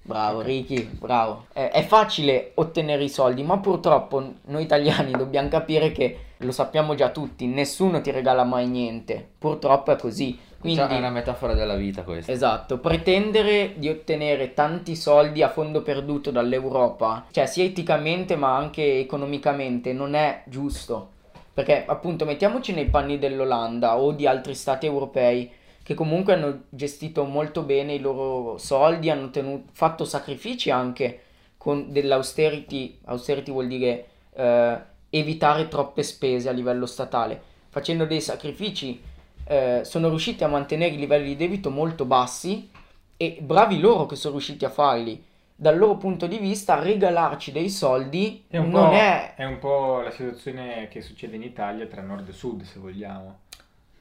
Bravo 0.03 0.39
Ok. 0.39 0.45
Ricky, 0.45 0.83
bravo. 0.83 1.45
Eh, 1.53 1.69
è 1.69 1.85
facile 1.85 2.51
ottenere 2.55 3.03
i 3.05 3.09
soldi, 3.09 3.41
ma 3.43 3.57
purtroppo 3.59 4.33
noi 4.47 4.63
italiani 4.63 5.11
dobbiamo 5.17 5.47
capire 5.47 5.93
che 5.93 6.19
lo 6.45 6.51
sappiamo 6.51 6.95
già 6.95 7.09
tutti, 7.09 7.45
nessuno 7.47 8.01
ti 8.01 8.11
regala 8.11 8.43
mai 8.43 8.67
niente. 8.67 9.29
Purtroppo 9.37 9.91
è 9.91 9.95
così. 9.95 10.37
Quindi 10.59 10.79
Cioè, 10.79 10.89
è 10.89 10.97
una 10.97 11.09
metafora 11.09 11.53
della 11.53 11.75
vita 11.75 12.03
questa. 12.03 12.31
Esatto, 12.31 12.77
pretendere 12.77 13.73
di 13.77 13.89
ottenere 13.89 14.53
tanti 14.53 14.95
soldi 14.95 15.41
a 15.41 15.49
fondo 15.49 15.81
perduto 15.81 16.29
dall'Europa, 16.29 17.25
cioè 17.31 17.47
sia 17.47 17.63
eticamente 17.63 18.35
ma 18.35 18.55
anche 18.55 18.99
economicamente, 18.99 19.91
non 19.91 20.13
è 20.13 20.43
giusto. 20.45 21.09
Perché 21.53 21.83
appunto 21.85 22.25
mettiamoci 22.25 22.73
nei 22.73 22.85
panni 22.85 23.17
dell'Olanda 23.17 23.97
o 23.97 24.11
di 24.11 24.27
altri 24.27 24.53
stati 24.53 24.85
europei 24.85 25.51
che 25.83 25.95
comunque 25.95 26.33
hanno 26.33 26.61
gestito 26.69 27.25
molto 27.25 27.63
bene 27.63 27.95
i 27.95 27.99
loro 27.99 28.57
soldi, 28.57 29.09
hanno 29.09 29.31
tenu- 29.31 29.65
fatto 29.71 30.05
sacrifici 30.05 30.69
anche 30.69 31.21
con 31.57 31.91
dell'austerity, 31.91 32.99
austerity 33.05 33.51
vuol 33.51 33.67
dire 33.67 34.05
eh, 34.33 34.77
evitare 35.11 35.67
troppe 35.67 36.01
spese 36.01 36.49
a 36.49 36.53
livello 36.53 36.87
statale, 36.87 37.39
facendo 37.69 38.05
dei 38.05 38.21
sacrifici 38.21 38.99
eh, 39.45 39.81
sono 39.83 40.09
riusciti 40.09 40.43
a 40.43 40.47
mantenere 40.47 40.95
i 40.95 40.97
livelli 40.97 41.27
di 41.27 41.35
debito 41.35 41.69
molto 41.69 42.05
bassi 42.05 42.69
e 43.17 43.37
bravi 43.41 43.79
loro 43.79 44.05
che 44.05 44.15
sono 44.15 44.35
riusciti 44.35 44.65
a 44.65 44.69
farli. 44.69 45.23
Dal 45.53 45.77
loro 45.77 45.95
punto 45.97 46.25
di 46.25 46.39
vista, 46.39 46.79
regalarci 46.79 47.51
dei 47.51 47.69
soldi 47.69 48.45
È 48.47 48.57
non 48.57 48.93
è... 48.93 49.35
è 49.35 49.43
un 49.43 49.59
po' 49.59 50.01
la 50.01 50.09
situazione 50.09 50.87
che 50.87 51.01
succede 51.01 51.35
in 51.35 51.43
Italia 51.43 51.85
tra 51.85 52.01
nord 52.01 52.27
e 52.27 52.31
sud, 52.31 52.63
se 52.63 52.79
vogliamo. 52.79 53.41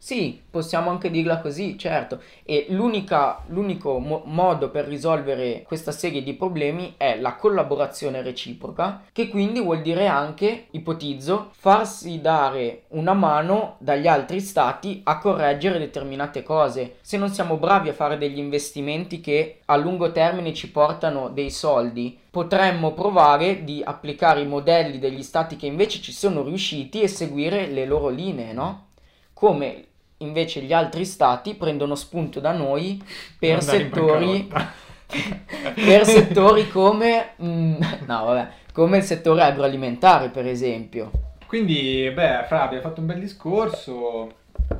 Sì, 0.03 0.41
possiamo 0.51 0.89
anche 0.89 1.11
dirla 1.11 1.41
così, 1.41 1.77
certo. 1.77 2.23
E 2.45 2.65
l'unico 2.71 3.99
mo- 3.99 4.23
modo 4.25 4.71
per 4.71 4.87
risolvere 4.87 5.63
questa 5.67 5.93
serie 5.93 6.23
di 6.23 6.33
problemi 6.33 6.95
è 6.97 7.19
la 7.21 7.35
collaborazione 7.35 8.23
reciproca, 8.23 9.03
che 9.13 9.29
quindi 9.29 9.61
vuol 9.61 9.83
dire 9.83 10.07
anche, 10.07 10.69
ipotizzo, 10.71 11.51
farsi 11.53 12.23
dare 12.23 12.85
una 12.89 13.13
mano 13.13 13.77
dagli 13.79 14.07
altri 14.07 14.41
stati 14.41 15.03
a 15.05 15.19
correggere 15.19 15.79
determinate 15.79 16.43
cose. 16.43 16.97
Se 17.03 17.19
non 17.19 17.29
siamo 17.29 17.59
bravi 17.59 17.91
a 17.91 17.95
fare 17.95 18.17
degli 18.17 18.39
investimenti 18.39 19.21
che 19.21 19.61
a 19.67 19.77
lungo 19.77 20.13
termine 20.13 20.55
ci 20.55 20.71
portano 20.71 21.29
dei 21.29 21.51
soldi, 21.51 22.19
potremmo 22.31 22.95
provare 22.95 23.65
di 23.65 23.83
applicare 23.85 24.41
i 24.41 24.47
modelli 24.47 24.99
degli 24.99 25.23
stati 25.23 25.57
che 25.57 25.67
invece 25.67 26.01
ci 26.01 26.13
sono 26.13 26.43
riusciti 26.43 27.03
e 27.03 27.07
seguire 27.07 27.67
le 27.67 27.85
loro 27.85 28.09
linee, 28.09 28.55
no? 28.55 28.87
Come 29.35 29.89
invece 30.21 30.61
gli 30.63 30.73
altri 30.73 31.05
stati 31.05 31.55
prendono 31.55 31.95
spunto 31.95 32.41
da 32.41 32.53
noi 32.53 33.03
per 33.39 33.63
settori 33.63 34.49
per 35.75 36.05
settori 36.07 36.69
come 36.69 37.31
mm, 37.43 37.75
no 38.07 38.25
vabbè 38.25 38.49
come 38.73 38.99
il 38.99 39.03
settore 39.03 39.43
agroalimentare 39.43 40.29
per 40.29 40.47
esempio 40.47 41.11
Quindi, 41.47 42.09
beh, 42.15 42.45
Fra, 42.47 42.63
abbiamo 42.63 42.85
fatto 42.85 43.01
un 43.01 43.07
bel 43.07 43.19
discorso, 43.19 44.31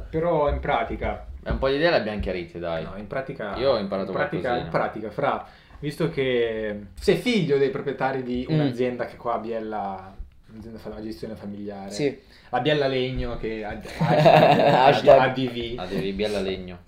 però 0.09 0.49
in 0.49 0.61
pratica... 0.61 1.27
È 1.43 1.51
un 1.51 1.59
po' 1.59 1.69
di 1.69 1.75
idee 1.75 1.91
le 1.91 1.97
abbiamo 1.97 2.21
chiarite, 2.21 2.61
dai. 2.61 2.85
No, 2.85 2.93
in 2.97 3.09
pratica... 3.09 3.57
Io 3.57 3.73
ho 3.73 3.77
imparato 3.79 4.11
in 4.11 4.17
pratica, 4.17 4.41
qualcosina. 4.51 4.65
in 4.67 4.71
pratica, 4.71 5.11
Fra, 5.11 5.45
visto 5.81 6.09
che 6.11 6.81
sei 6.95 7.17
figlio 7.17 7.59
dei 7.59 7.71
proprietari 7.71 8.23
di 8.23 8.47
Mm. 8.49 8.55
un'azienda 8.55 9.07
che 9.07 9.17
qua 9.17 9.35
a 9.35 9.39
Biella... 9.39 10.15
La 10.85 11.03
gestione 11.03 11.35
familiare. 11.37 11.91
sì 11.91 12.19
La 12.51 12.61
Biella 12.61 12.87
Legno 12.87 13.37
che 13.39 13.65
ha 13.65 13.79
Hashtag. 14.87 15.19
ADV. 15.19 15.87
Devi 15.89 16.13
biella 16.13 16.41
legno. 16.41 16.79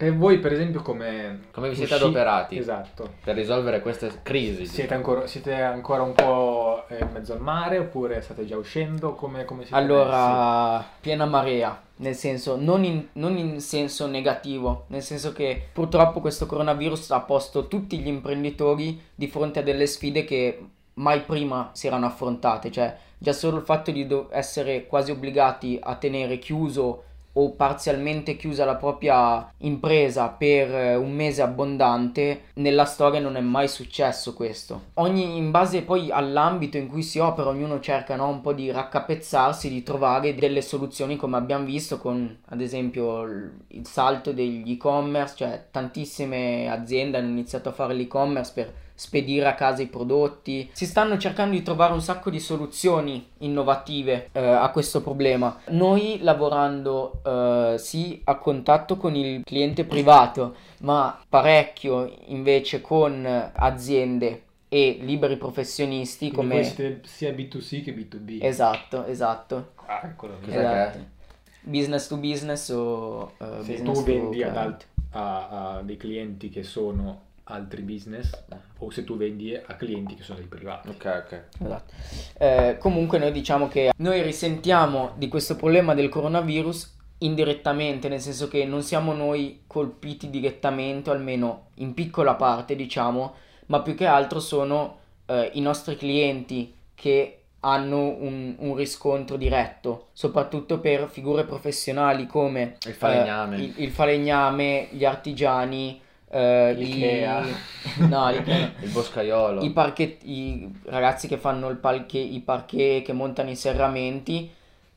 E 0.00 0.12
voi 0.12 0.38
per 0.38 0.52
esempio 0.52 0.80
come... 0.80 1.46
Come 1.50 1.70
vi 1.70 1.74
siete 1.74 1.94
usci- 1.94 2.04
adoperati? 2.04 2.56
Esatto. 2.56 3.14
Per 3.24 3.34
risolvere 3.34 3.82
queste 3.82 4.20
crisi. 4.22 4.64
Siete 4.64 4.94
ancora, 4.94 5.26
siete 5.26 5.60
ancora 5.60 6.02
un 6.02 6.12
po' 6.14 6.84
eh, 6.88 7.00
in 7.00 7.08
mezzo 7.12 7.32
al 7.32 7.40
mare 7.40 7.78
oppure 7.78 8.20
state 8.20 8.46
già 8.46 8.56
uscendo? 8.56 9.14
Come, 9.14 9.44
come 9.44 9.64
siete 9.64 9.74
messi? 9.76 9.90
allora 9.92 10.86
piena 11.00 11.26
marea 11.26 11.82
nel 11.96 12.14
senso 12.14 12.54
non 12.54 12.84
in, 12.84 13.08
non 13.14 13.36
in 13.36 13.60
senso 13.60 14.06
negativo 14.06 14.84
nel 14.86 15.02
senso 15.02 15.32
che 15.32 15.66
purtroppo 15.72 16.20
questo 16.20 16.46
coronavirus 16.46 17.10
ha 17.10 17.20
posto 17.22 17.66
tutti 17.66 17.98
gli 17.98 18.06
imprenditori 18.06 19.00
di 19.16 19.26
fronte 19.26 19.58
a 19.58 19.62
delle 19.64 19.86
sfide 19.86 20.22
che 20.22 20.64
mai 20.98 21.20
prima 21.22 21.70
si 21.72 21.86
erano 21.86 22.06
affrontate 22.06 22.70
cioè 22.70 22.96
già 23.18 23.32
solo 23.32 23.58
il 23.58 23.64
fatto 23.64 23.90
di 23.90 24.06
essere 24.30 24.86
quasi 24.86 25.10
obbligati 25.10 25.78
a 25.82 25.96
tenere 25.96 26.38
chiuso 26.38 27.04
o 27.40 27.52
parzialmente 27.52 28.36
chiusa 28.36 28.64
la 28.64 28.74
propria 28.74 29.52
impresa 29.58 30.28
per 30.28 30.74
eh, 30.74 30.96
un 30.96 31.12
mese 31.12 31.42
abbondante, 31.42 32.46
nella 32.54 32.84
storia 32.84 33.20
non 33.20 33.36
è 33.36 33.40
mai 33.40 33.68
successo 33.68 34.34
questo. 34.34 34.86
Ogni, 34.94 35.36
in 35.36 35.52
base 35.52 35.82
poi 35.82 36.10
all'ambito 36.10 36.78
in 36.78 36.88
cui 36.88 37.02
si 37.02 37.20
opera, 37.20 37.50
ognuno 37.50 37.78
cerca 37.78 38.16
no, 38.16 38.28
un 38.28 38.40
po' 38.40 38.52
di 38.52 38.72
raccapezzarsi, 38.72 39.68
di 39.68 39.84
trovare 39.84 40.34
delle 40.34 40.62
soluzioni 40.62 41.16
come 41.16 41.36
abbiamo 41.36 41.64
visto 41.64 41.98
con 41.98 42.38
ad 42.46 42.60
esempio 42.60 43.22
il 43.22 43.86
salto 43.86 44.32
degli 44.32 44.72
e-commerce, 44.72 45.36
cioè 45.36 45.66
tantissime 45.70 46.68
aziende 46.68 47.18
hanno 47.18 47.28
iniziato 47.28 47.68
a 47.68 47.72
fare 47.72 47.94
l'e-commerce 47.94 48.52
per 48.52 48.72
spedire 48.98 49.46
a 49.46 49.54
casa 49.54 49.80
i 49.80 49.86
prodotti. 49.86 50.68
Si 50.72 50.84
stanno 50.84 51.18
cercando 51.18 51.54
di 51.54 51.62
trovare 51.62 51.92
un 51.92 52.02
sacco 52.02 52.30
di 52.30 52.40
soluzioni 52.40 53.28
innovative 53.38 54.28
eh, 54.32 54.40
a 54.44 54.68
questo 54.70 55.02
problema. 55.02 55.56
Noi 55.68 56.18
lavorando 56.20 57.20
eh, 57.24 57.76
sì 57.78 58.20
a 58.24 58.34
contatto 58.38 58.96
con 58.96 59.14
il 59.14 59.44
cliente 59.44 59.84
privato, 59.84 60.56
ma 60.80 61.16
parecchio 61.28 62.12
invece 62.26 62.80
con 62.80 63.24
aziende 63.54 64.42
e 64.68 64.98
liberi 65.00 65.36
professionisti 65.36 66.32
Quindi 66.32 66.74
come 66.74 67.00
sia 67.04 67.30
B2C 67.30 67.84
che 67.84 67.94
B2B. 67.94 68.38
esatto, 68.42 69.04
esatto. 69.04 69.72
Ah, 69.86 70.00
eccolo. 70.02 70.38
Esatto. 70.44 71.16
Business 71.60 72.08
to 72.08 72.16
business 72.16 72.68
o 72.70 73.32
eh, 73.38 73.62
Se 73.62 73.72
business 73.74 73.84
tu 73.84 73.92
to 73.92 74.02
vendi 74.02 74.42
ad 74.42 74.56
alt- 74.56 74.86
a, 75.10 75.76
a 75.76 75.82
dei 75.82 75.96
clienti 75.96 76.48
che 76.48 76.62
sono 76.64 77.26
altri 77.48 77.82
business 77.82 78.30
o 78.78 78.90
se 78.90 79.04
tu 79.04 79.16
vendi 79.16 79.54
a 79.54 79.74
clienti 79.74 80.14
che 80.14 80.22
sono 80.22 80.38
dei 80.38 80.48
privati. 80.48 80.88
Ok, 80.88 81.22
ok. 81.24 81.44
Esatto. 81.62 81.92
Eh, 82.38 82.76
comunque 82.78 83.18
noi 83.18 83.32
diciamo 83.32 83.68
che 83.68 83.92
noi 83.96 84.22
risentiamo 84.22 85.12
di 85.16 85.28
questo 85.28 85.56
problema 85.56 85.94
del 85.94 86.08
coronavirus 86.08 86.96
indirettamente, 87.18 88.08
nel 88.08 88.20
senso 88.20 88.48
che 88.48 88.64
non 88.64 88.82
siamo 88.82 89.12
noi 89.12 89.62
colpiti 89.66 90.30
direttamente, 90.30 91.10
o 91.10 91.12
almeno 91.12 91.70
in 91.76 91.94
piccola 91.94 92.34
parte, 92.34 92.76
diciamo, 92.76 93.34
ma 93.66 93.80
più 93.82 93.94
che 93.94 94.06
altro 94.06 94.38
sono 94.40 94.98
eh, 95.26 95.50
i 95.54 95.60
nostri 95.60 95.96
clienti 95.96 96.74
che 96.94 97.34
hanno 97.60 98.14
un, 98.20 98.54
un 98.58 98.76
riscontro 98.76 99.36
diretto, 99.36 100.08
soprattutto 100.12 100.78
per 100.78 101.08
figure 101.08 101.44
professionali 101.44 102.26
come 102.26 102.76
Il 102.86 102.94
falegname. 102.94 103.56
eh, 103.56 103.60
il, 103.62 103.74
il 103.78 103.90
falegname, 103.90 104.88
gli 104.92 105.04
artigiani, 105.04 106.00
eh, 106.30 106.74
L'Ikea. 106.74 107.42
i... 107.44 107.62
no, 108.08 108.30
l'Ikea. 108.30 108.74
Il 108.80 108.90
boscaiolo. 108.90 109.62
I, 109.62 109.72
parquet- 109.72 110.22
i 110.24 110.68
ragazzi 110.84 111.26
che 111.28 111.38
fanno 111.38 111.68
il 111.68 111.78
palche- 111.78 112.18
i 112.18 112.40
parquet, 112.40 113.02
che 113.04 113.12
montano 113.12 113.50
i 113.50 113.56
serramenti, 113.56 114.50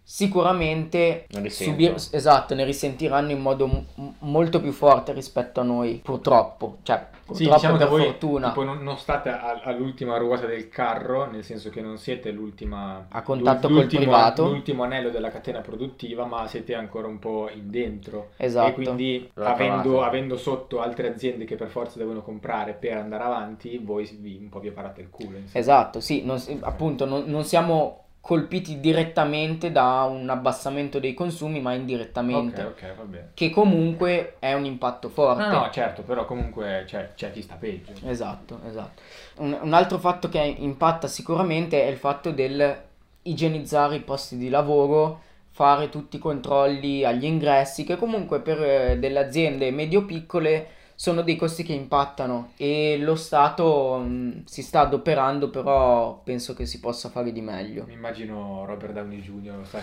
sicuramente 0.04 1.28
subir- 1.48 2.10
esatto, 2.12 2.54
ne 2.56 2.66
risentiranno 2.66 3.32
in 3.32 3.40
modo 3.40 3.68
m- 3.68 4.14
molto 4.20 4.60
più 4.60 4.72
forte 4.72 5.14
rispetto 5.14 5.60
a 5.60 5.64
noi, 5.64 6.02
purtroppo. 6.04 6.78
Cioè, 6.84 7.08
Sì, 7.32 7.46
purtroppo 7.46 7.54
diciamo 7.56 7.74
che 7.78 7.84
per 7.84 7.90
voi 7.90 8.04
fortuna. 8.06 8.48
tipo, 8.50 8.64
non, 8.64 8.84
non 8.84 8.98
state 8.98 9.30
a- 9.30 9.62
all'ultima 9.64 10.18
ruota 10.18 10.46
del 10.48 10.68
carro, 10.70 11.30
nel 11.32 11.44
senso 11.46 11.70
che 11.70 11.80
non 11.82 11.98
siete 11.98 12.30
l'ultima 12.32 13.06
A 13.10 13.22
contatto 13.22 13.68
col 13.68 13.78
l'ultimo- 13.78 14.02
privato. 14.04 14.48
l'ultimo 14.48 14.84
anello 14.84 15.10
della 15.10 15.30
catena 15.30 15.62
produttiva, 15.62 16.26
ma 16.26 16.46
siete 16.48 16.74
ancora 16.76 17.08
un 17.08 17.20
po' 17.20 17.50
in 17.54 17.70
dentro. 17.70 18.32
Esatto. 18.38 18.70
E 18.70 18.74
quindi 18.74 19.32
avendo, 19.36 20.04
avendo 20.04 20.36
sotto 20.38 20.82
altre 20.82 21.10
aziende 21.14 21.46
che 21.46 21.56
per 21.56 21.70
forza 21.70 21.98
devono 22.00 22.22
comprare 22.22 22.74
per 22.74 22.98
andare 22.98 23.24
avanti, 23.24 23.78
voi 23.78 24.06
vi, 24.20 24.38
un 24.42 24.50
po' 24.50 24.60
vi 24.60 24.72
parate 24.72 25.02
il 25.02 25.10
culo. 25.10 25.38
insomma. 25.38 25.60
Esatto, 25.60 26.00
sì, 26.02 26.26
non 26.26 26.42
appunto 26.62 27.06
non, 27.06 27.24
non 27.28 27.44
siamo 27.46 28.01
colpiti 28.22 28.80
direttamente 28.80 29.72
da 29.72 30.04
un 30.04 30.30
abbassamento 30.30 31.00
dei 31.00 31.16
consumi, 31.16 31.60
ma 31.60 31.74
indirettamente. 31.74 32.62
Ok, 32.62 32.84
ok, 32.84 32.96
va 32.96 33.04
bene. 33.04 33.32
Che 33.34 33.50
comunque 33.50 34.36
è 34.40 34.54
un 34.54 34.66
impatto 34.66 35.10
forte. 35.10 35.48
No, 35.48 35.62
no, 35.62 35.70
certo, 35.72 36.04
però 36.04 36.26
comunque 36.26 36.84
c'è, 36.86 37.14
c'è 37.16 37.32
chi 37.32 37.42
sta 37.42 37.56
peggio. 37.56 37.94
Esatto, 38.06 38.60
esatto. 38.68 39.02
Un, 39.38 39.58
un 39.60 39.74
altro 39.74 39.98
fatto 39.98 40.30
che 40.30 40.40
impatta 40.40 41.08
sicuramente 41.08 41.84
è 41.84 41.88
il 41.88 41.98
fatto 41.98 42.32
del 42.32 42.90
igienizzare 43.24 43.98
i 43.98 44.02
posti 44.02 44.38
di 44.38 44.50
lavoro, 44.50 45.22
fare 45.50 45.90
tutti 45.90 46.16
i 46.16 46.20
controlli 46.20 47.04
agli 47.04 47.26
ingressi, 47.26 47.84
che 47.84 47.98
comunque 47.98 48.40
per 48.40 48.62
eh, 48.64 49.00
delle 49.00 49.20
aziende 49.20 49.72
medio-piccole 49.72 50.68
sono 51.02 51.24
dei 51.24 51.36
costi 51.36 51.64
che 51.64 51.74
impattano 51.74 52.52
e 52.58 52.96
lo 53.00 53.16
Stato 53.16 53.98
mh, 53.98 54.44
si 54.46 54.62
sta 54.62 54.82
adoperando, 54.82 55.50
però 55.50 56.22
penso 56.24 56.54
che 56.54 56.68
si 56.68 56.80
possa 56.80 57.10
fare 57.10 57.32
di 57.32 57.42
meglio. 57.42 57.86
Mi 57.88 57.94
immagino 57.94 58.66
Robert 58.68 58.94
Downey 58.94 59.20
Jr., 59.20 59.66
sai. 59.66 59.82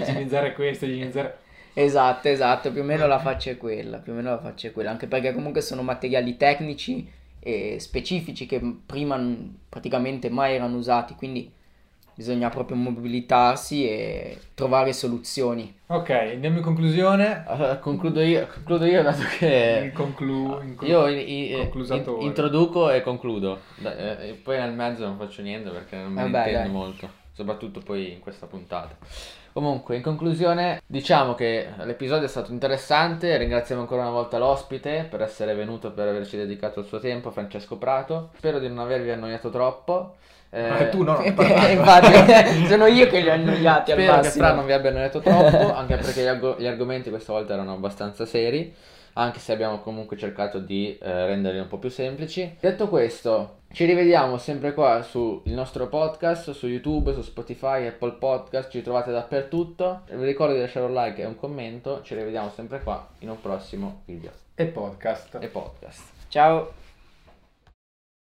igienizzare 0.00 0.54
questo, 0.54 0.86
igienizzare... 0.86 1.38
Esatto, 1.72 2.26
esatto, 2.26 2.72
più 2.72 2.80
o 2.80 2.84
meno 2.84 3.06
la 3.06 3.20
faccia 3.20 3.52
è 3.52 3.56
quella, 3.56 3.98
più 3.98 4.10
o 4.10 4.16
meno 4.16 4.30
la 4.30 4.40
faccia 4.40 4.66
è 4.66 4.72
quella, 4.72 4.90
anche 4.90 5.06
perché 5.06 5.32
comunque 5.32 5.60
sono 5.60 5.82
materiali 5.82 6.36
tecnici 6.36 7.08
e 7.38 7.76
specifici 7.78 8.46
che 8.46 8.60
prima 8.84 9.24
praticamente 9.68 10.30
mai 10.30 10.56
erano 10.56 10.78
usati, 10.78 11.14
quindi 11.14 11.48
bisogna 12.20 12.50
proprio 12.50 12.76
mobilitarsi 12.76 13.88
e 13.88 14.38
trovare 14.54 14.92
soluzioni. 14.92 15.74
Ok, 15.86 16.10
andiamo 16.10 16.58
in 16.58 16.62
conclusione. 16.62 17.44
Allora, 17.46 17.78
concludo 17.78 18.20
io, 18.20 18.46
concludo 18.46 18.84
io 18.84 19.02
dato 19.02 19.22
che 19.38 19.84
Il 19.86 19.92
conclu... 19.92 20.60
in- 20.62 20.76
io 20.82 21.08
i- 21.08 21.50
i- 21.50 21.52
conclusatore. 21.56 22.20
in- 22.20 22.26
introduco 22.28 22.90
e 22.90 23.02
concludo. 23.02 23.58
Eh, 23.82 24.28
e 24.28 24.32
poi 24.34 24.58
nel 24.58 24.72
mezzo 24.72 25.04
non 25.06 25.16
faccio 25.16 25.40
niente 25.42 25.70
perché 25.70 25.96
non 25.96 26.12
ne 26.12 26.22
Vabbè, 26.28 26.48
intendo 26.48 26.58
dai. 26.58 26.68
molto, 26.68 27.08
soprattutto 27.32 27.80
poi 27.80 28.12
in 28.12 28.20
questa 28.20 28.46
puntata. 28.46 28.96
Comunque, 29.52 29.96
in 29.96 30.02
conclusione, 30.02 30.80
diciamo 30.86 31.34
che 31.34 31.68
l'episodio 31.78 32.26
è 32.26 32.28
stato 32.28 32.52
interessante. 32.52 33.36
Ringraziamo 33.36 33.80
ancora 33.80 34.02
una 34.02 34.10
volta 34.12 34.38
l'ospite 34.38 35.08
per 35.10 35.22
essere 35.22 35.54
venuto, 35.54 35.90
per 35.90 36.06
averci 36.06 36.36
dedicato 36.36 36.78
il 36.80 36.86
suo 36.86 37.00
tempo, 37.00 37.32
Francesco 37.32 37.76
Prato. 37.76 38.30
Spero 38.36 38.60
di 38.60 38.68
non 38.68 38.78
avervi 38.78 39.10
annoiato 39.10 39.50
troppo. 39.50 40.14
Eh, 40.52 40.60
Ah, 40.68 40.88
tu 40.88 41.02
no, 41.04 41.12
non 41.12 41.22
Eh. 41.38 41.72
Infatti, 41.72 42.66
sono 42.68 42.86
io 42.86 43.06
che 43.06 43.20
li 43.20 43.28
ho 43.28 43.32
annoiati 43.32 43.92
al 43.92 43.98
Spero 43.98 44.12
che 44.12 44.16
massimo. 44.22 44.44
Fra 44.44 44.54
non 44.54 44.66
vi 44.66 44.72
abbia 44.72 44.90
annoiato 44.90 45.20
troppo, 45.20 45.72
anche 45.74 45.96
perché 45.96 46.22
gli, 46.22 46.26
argo- 46.26 46.56
gli 46.58 46.66
argomenti 46.66 47.08
questa 47.10 47.32
volta 47.32 47.52
erano 47.54 47.72
abbastanza 47.74 48.26
seri, 48.26 48.74
anche 49.12 49.38
se 49.38 49.52
abbiamo 49.52 49.78
comunque 49.78 50.16
cercato 50.16 50.58
di 50.58 50.98
eh, 51.00 51.26
renderli 51.26 51.60
un 51.60 51.68
po' 51.68 51.78
più 51.78 51.88
semplici. 51.88 52.56
Detto 52.58 52.88
questo, 52.88 53.58
ci 53.72 53.84
rivediamo 53.84 54.38
sempre 54.38 54.74
qua 54.74 55.02
sul 55.02 55.40
nostro 55.44 55.86
podcast, 55.88 56.50
su 56.50 56.66
YouTube, 56.66 57.12
su 57.14 57.22
Spotify, 57.22 57.86
Apple 57.86 58.12
Podcast, 58.18 58.70
ci 58.70 58.82
trovate 58.82 59.12
dappertutto. 59.12 60.00
Vi 60.10 60.24
ricordo 60.24 60.54
di 60.54 60.60
lasciare 60.60 60.86
un 60.86 60.94
like 60.94 61.22
e 61.22 61.26
un 61.26 61.36
commento, 61.36 62.00
ci 62.02 62.14
rivediamo 62.16 62.50
sempre 62.52 62.80
qua 62.82 63.06
in 63.20 63.30
un 63.30 63.40
prossimo 63.40 64.02
video 64.06 64.30
E 64.56 64.64
podcast. 64.66 65.36
e 65.40 65.46
podcast. 65.46 66.02
Ciao. 66.28 66.79